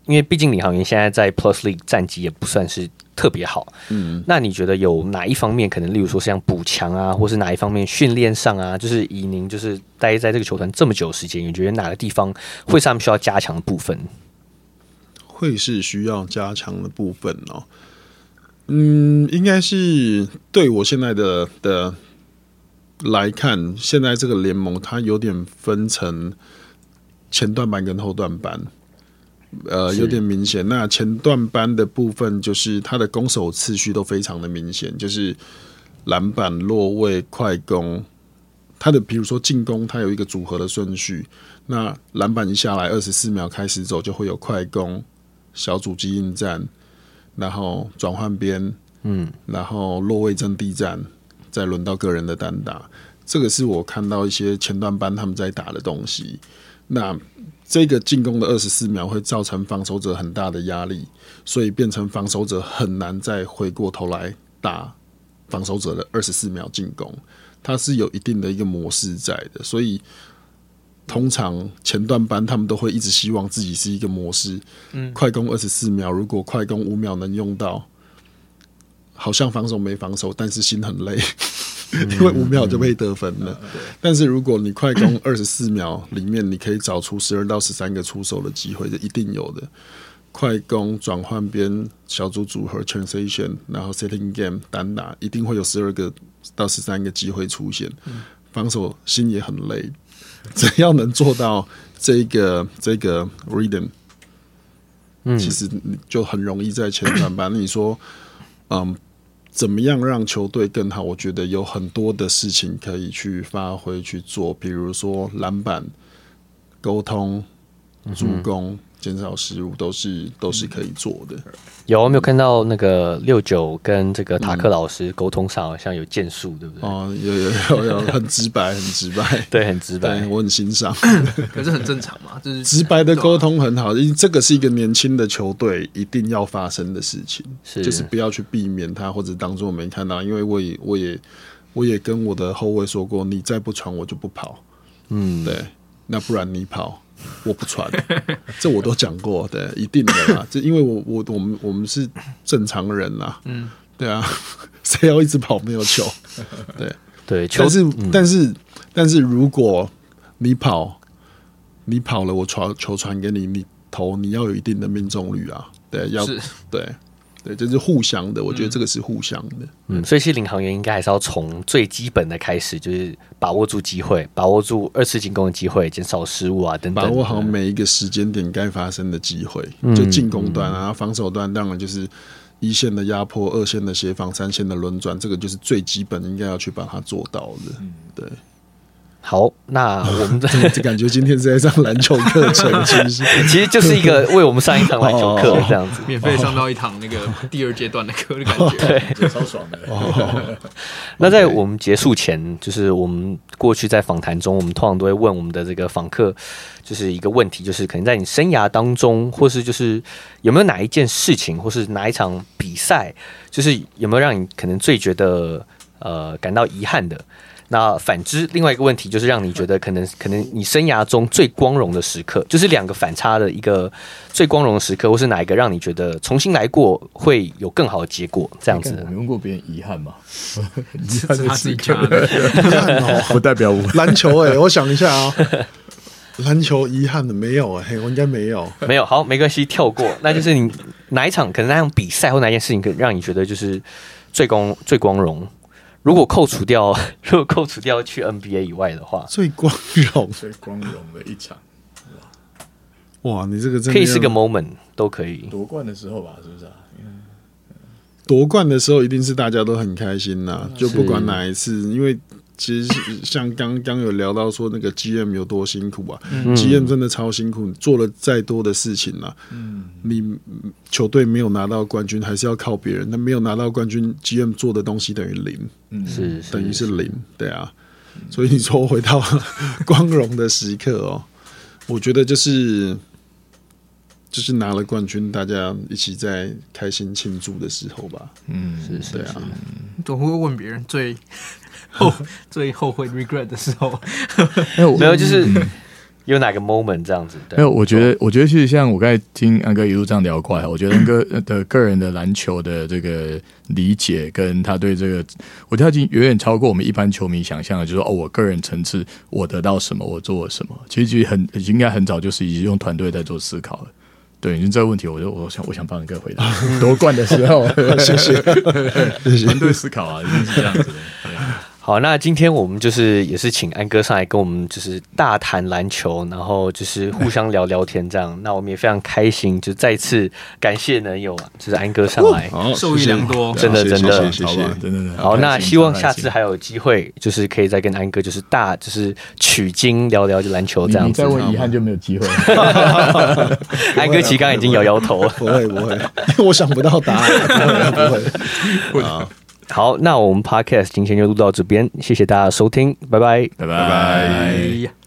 [0.09, 12.33] 因为毕竟领航员现在在 Plus League 战绩也不算是特别好，嗯，那你觉得有哪一方面可能，例如说像补强啊，或是哪一方面训练上啊，就是以您就是待在这个球团这么久时间，你觉得哪个地方
[12.65, 13.99] 会是他们需要加强的部分？
[15.27, 17.65] 会是需要加强的部分哦。
[18.65, 21.93] 嗯，应该是对我现在的的
[23.03, 26.33] 来看，现在这个联盟它有点分成
[27.29, 28.59] 前段班跟后段班。
[29.65, 30.67] 呃，有点明显。
[30.67, 35.35] 那前段班的部分，就是他的攻守次序都非常的明显，就是
[36.05, 38.03] 篮板、落位、快攻。
[38.77, 41.27] 他的比如说进攻，他有一个组合的顺序。
[41.65, 45.03] 那篮板一下来，二十四秒开始走，就会有快攻、
[45.53, 46.65] 小组机应战，
[47.35, 48.73] 然后转换边，
[49.03, 51.03] 嗯，然后落位阵地战，
[51.51, 52.89] 再轮到个人的单打。
[53.25, 56.39] 这个是我看到一些前段班他们在打的东西。
[56.87, 57.15] 那
[57.69, 61.07] 这个进攻的二十四秒会造成防守者很大的压力，
[61.45, 64.91] 所以变成防守者很难再回过头来打
[65.47, 67.15] 防守者的二十四秒进攻，
[67.61, 69.63] 它是有一定的一个模式在的。
[69.63, 70.01] 所以
[71.05, 74.59] 通常前段班他们都会一直希望自己是一个模式，
[74.93, 77.87] 嗯，快攻二十四秒，如果快攻五秒能用到，
[79.13, 81.15] 好像防守没防守，但是心很累。
[82.11, 83.59] 因为五秒就被得分了，
[83.99, 89.67] 但是如果你快攻二十四秒里面，你可以找出十二到十三个出手的机会，这一定有的。
[90.31, 96.13] 快攻转换边小组组合 transition，然后 setting game 单打，一定会有十二个
[96.55, 97.91] 到十三个机会出现。
[98.53, 99.91] 防守心也很累，
[100.53, 101.67] 只要能做到
[101.97, 103.87] 这个这个 rhythm，
[105.39, 105.67] 其实
[106.07, 107.51] 就很容易在前段班。
[107.51, 107.99] 你说，
[108.69, 108.95] 嗯。
[109.51, 111.01] 怎么样让球队更好？
[111.01, 115.85] 我觉得有很多的事情可以去发挥去做，比如说篮板、
[116.79, 117.43] 沟通、
[118.15, 118.79] 助攻。
[118.99, 121.35] 减少失误都是都是可以做的。
[121.85, 126.87] 有没有看到那个六九跟这个塔克老师沟通上好像有建树，对不对？
[126.87, 130.93] 哦，有有有有，很直白，很直白， 对，很直白，我很欣赏。
[131.51, 141.19] 可是很正常嘛，就是直白的沟通很好，因为这个是一个年轻的球队一定要发生的事情，是就是不要去避免他或者当做没看到，因为我也我也
[141.73, 144.63] 我也跟我的后卫说过，你再不传我就不跑。
[145.07, 145.65] 嗯，对，
[146.05, 147.01] 那不然你跑。
[147.43, 147.89] 我不传，
[148.59, 150.45] 这我都讲过，对，一定的啦。
[150.51, 152.09] 这因为我我我们我们是
[152.43, 154.25] 正常人啦，嗯，对啊，
[154.83, 156.03] 谁要一直跑没有球？
[156.77, 156.95] 对
[157.25, 158.53] 对，但是、嗯、但是
[158.93, 159.89] 但是如果
[160.37, 160.99] 你跑，
[161.85, 166.25] 你跑了，我传球传给你，你投，你要有一定的命中率啊，对，要
[166.71, 166.87] 对。
[167.43, 169.55] 对，这、就是互相的，我觉得这个是互相的。
[169.87, 177.03] 嗯，所以其实领航员应该还是要从最基本的开始，就是把握住机会，把握住二次进攻的机会，减少失误啊等等。
[177.03, 182.07] 把握好每一个时间点该发生的机会，就进攻端啊，防守端当然就是
[182.59, 187.73] 一线的压迫、二线的协防、三线的轮转，这个就是最基本应该要去把它做到的。
[187.79, 188.27] 嗯，对。
[189.29, 190.49] 好，那我们在
[190.81, 197.15] 感觉今天是在上篮球课程，其实 其实就是一个为我们上一堂篮球课这样子，免费上到一堂那个
[197.51, 199.77] 第二阶段的课的感觉，对， 超爽的。
[201.17, 206.33] 那在我们结束前，就是我们过去在访谈中，我们通常都会问我们的这个访客，
[206.83, 210.01] 就是一个问题，就是可能在你生涯当中，或是就是
[210.41, 213.13] 有没有哪一件事情，或是哪一场比赛，
[213.51, 215.63] 就是有没有让你可能最觉得
[215.99, 217.15] 呃感到遗憾的？
[217.71, 223.91] 那反之，另外一个问题就是让你觉得可能 可能你生涯中最光荣的时刻，就是两个反差的一个
[224.33, 228.49] 最光荣的时刻，或是哪一个让你觉得重新来过会有更好的结果？
[228.59, 230.13] 这样子，你问过别人遗憾吗？
[230.97, 235.65] 遗憾是他自己讲的，遗憾哦，不代表我 篮球哎、欸，我想一下啊、喔，
[236.45, 240.09] 篮球遗憾的没有哎、欸，我应该没有，没有，好，没关系，跳过。
[240.21, 240.71] 那就是你
[241.09, 243.79] 哪一场可能那场比赛或哪件事情，可让你觉得就是
[244.33, 245.47] 最光最光荣？
[246.09, 246.91] 如果扣除掉，
[247.21, 249.71] 如果扣除掉去 NBA 以外的话，最光
[250.11, 251.55] 荣、最光荣的一场，
[253.21, 253.45] 哇！
[253.45, 255.47] 你这个真的可以是个 moment 都可以。
[255.51, 256.71] 夺冠的时候吧，是不是啊？
[258.25, 262.17] 夺冠的时候一定是大家都很开心呐、啊，就不管哪一次，因为。
[262.59, 262.89] 其实
[263.23, 270.37] 像刚刚有聊到说那个 GM 有多辛苦啊，嗯，GM 真的超辛苦，做了再多的事情啊，嗯，你
[270.91, 273.09] 球队没有拿到冠军，还是要靠别人。
[273.09, 277.71] 那没有拿到冠军，GM 做的东西等于零，嗯，是等于是零，对啊。
[278.29, 279.23] 所以你说回到
[279.87, 281.23] 光荣的时刻哦，
[281.87, 282.93] 我觉得就是
[284.29, 289.41] 就是拿了冠军，大家一起在开心庆祝的时候吧，嗯，是是，对啊。
[290.03, 291.15] 总会问别人最。
[291.89, 292.13] 后
[292.49, 293.99] 最后悔 regret 的时候，
[294.97, 295.45] 没有，就是
[296.25, 297.37] 有哪个 moment 这样子。
[297.57, 305.25] 没有，我觉得，我觉得其实像我刚才听安哥一路这样聊过来，我觉得安哥 的个人的篮球的这个理解，跟他对这个，
[305.69, 310.79] 我觉得他已经远远超过我们一般球迷想象的，就是说哦，我个人层次，我得到什么，我做了什么。
[310.87, 313.87] 其实其实很应该很早就是已经用团队在做思考了。
[314.41, 316.45] 对，你这个问题，我就我想我想帮你哥回答。
[316.79, 317.67] 夺冠的时候，
[317.97, 320.93] 谢谢团队思考啊，一定是这样子的。
[321.89, 328.37] 好，那今天我们就是也是请安哥上来跟我们就是大谈篮球，然后就是互相聊聊天这样。
[328.45, 335.17] 那我们也非常开心，就再次感谢能有就是安哥上来，受益良多，真的真的，谢谢，真的。
[335.19, 341.23] 好，那希望下次还有机会，就是可以再跟安哥就是大就是取经聊聊就篮球这样子。
[341.23, 342.27] 再问遗憾就没有机会。
[343.97, 345.99] 安哥其实刚刚已经摇摇头，不会不会，因为
[346.45, 348.19] 我想不到答案，不会
[348.91, 349.27] 不会啊。
[349.69, 354.98] 好，那我们 Podcast 今天就录到这边，谢谢大家收听，拜拜，拜拜。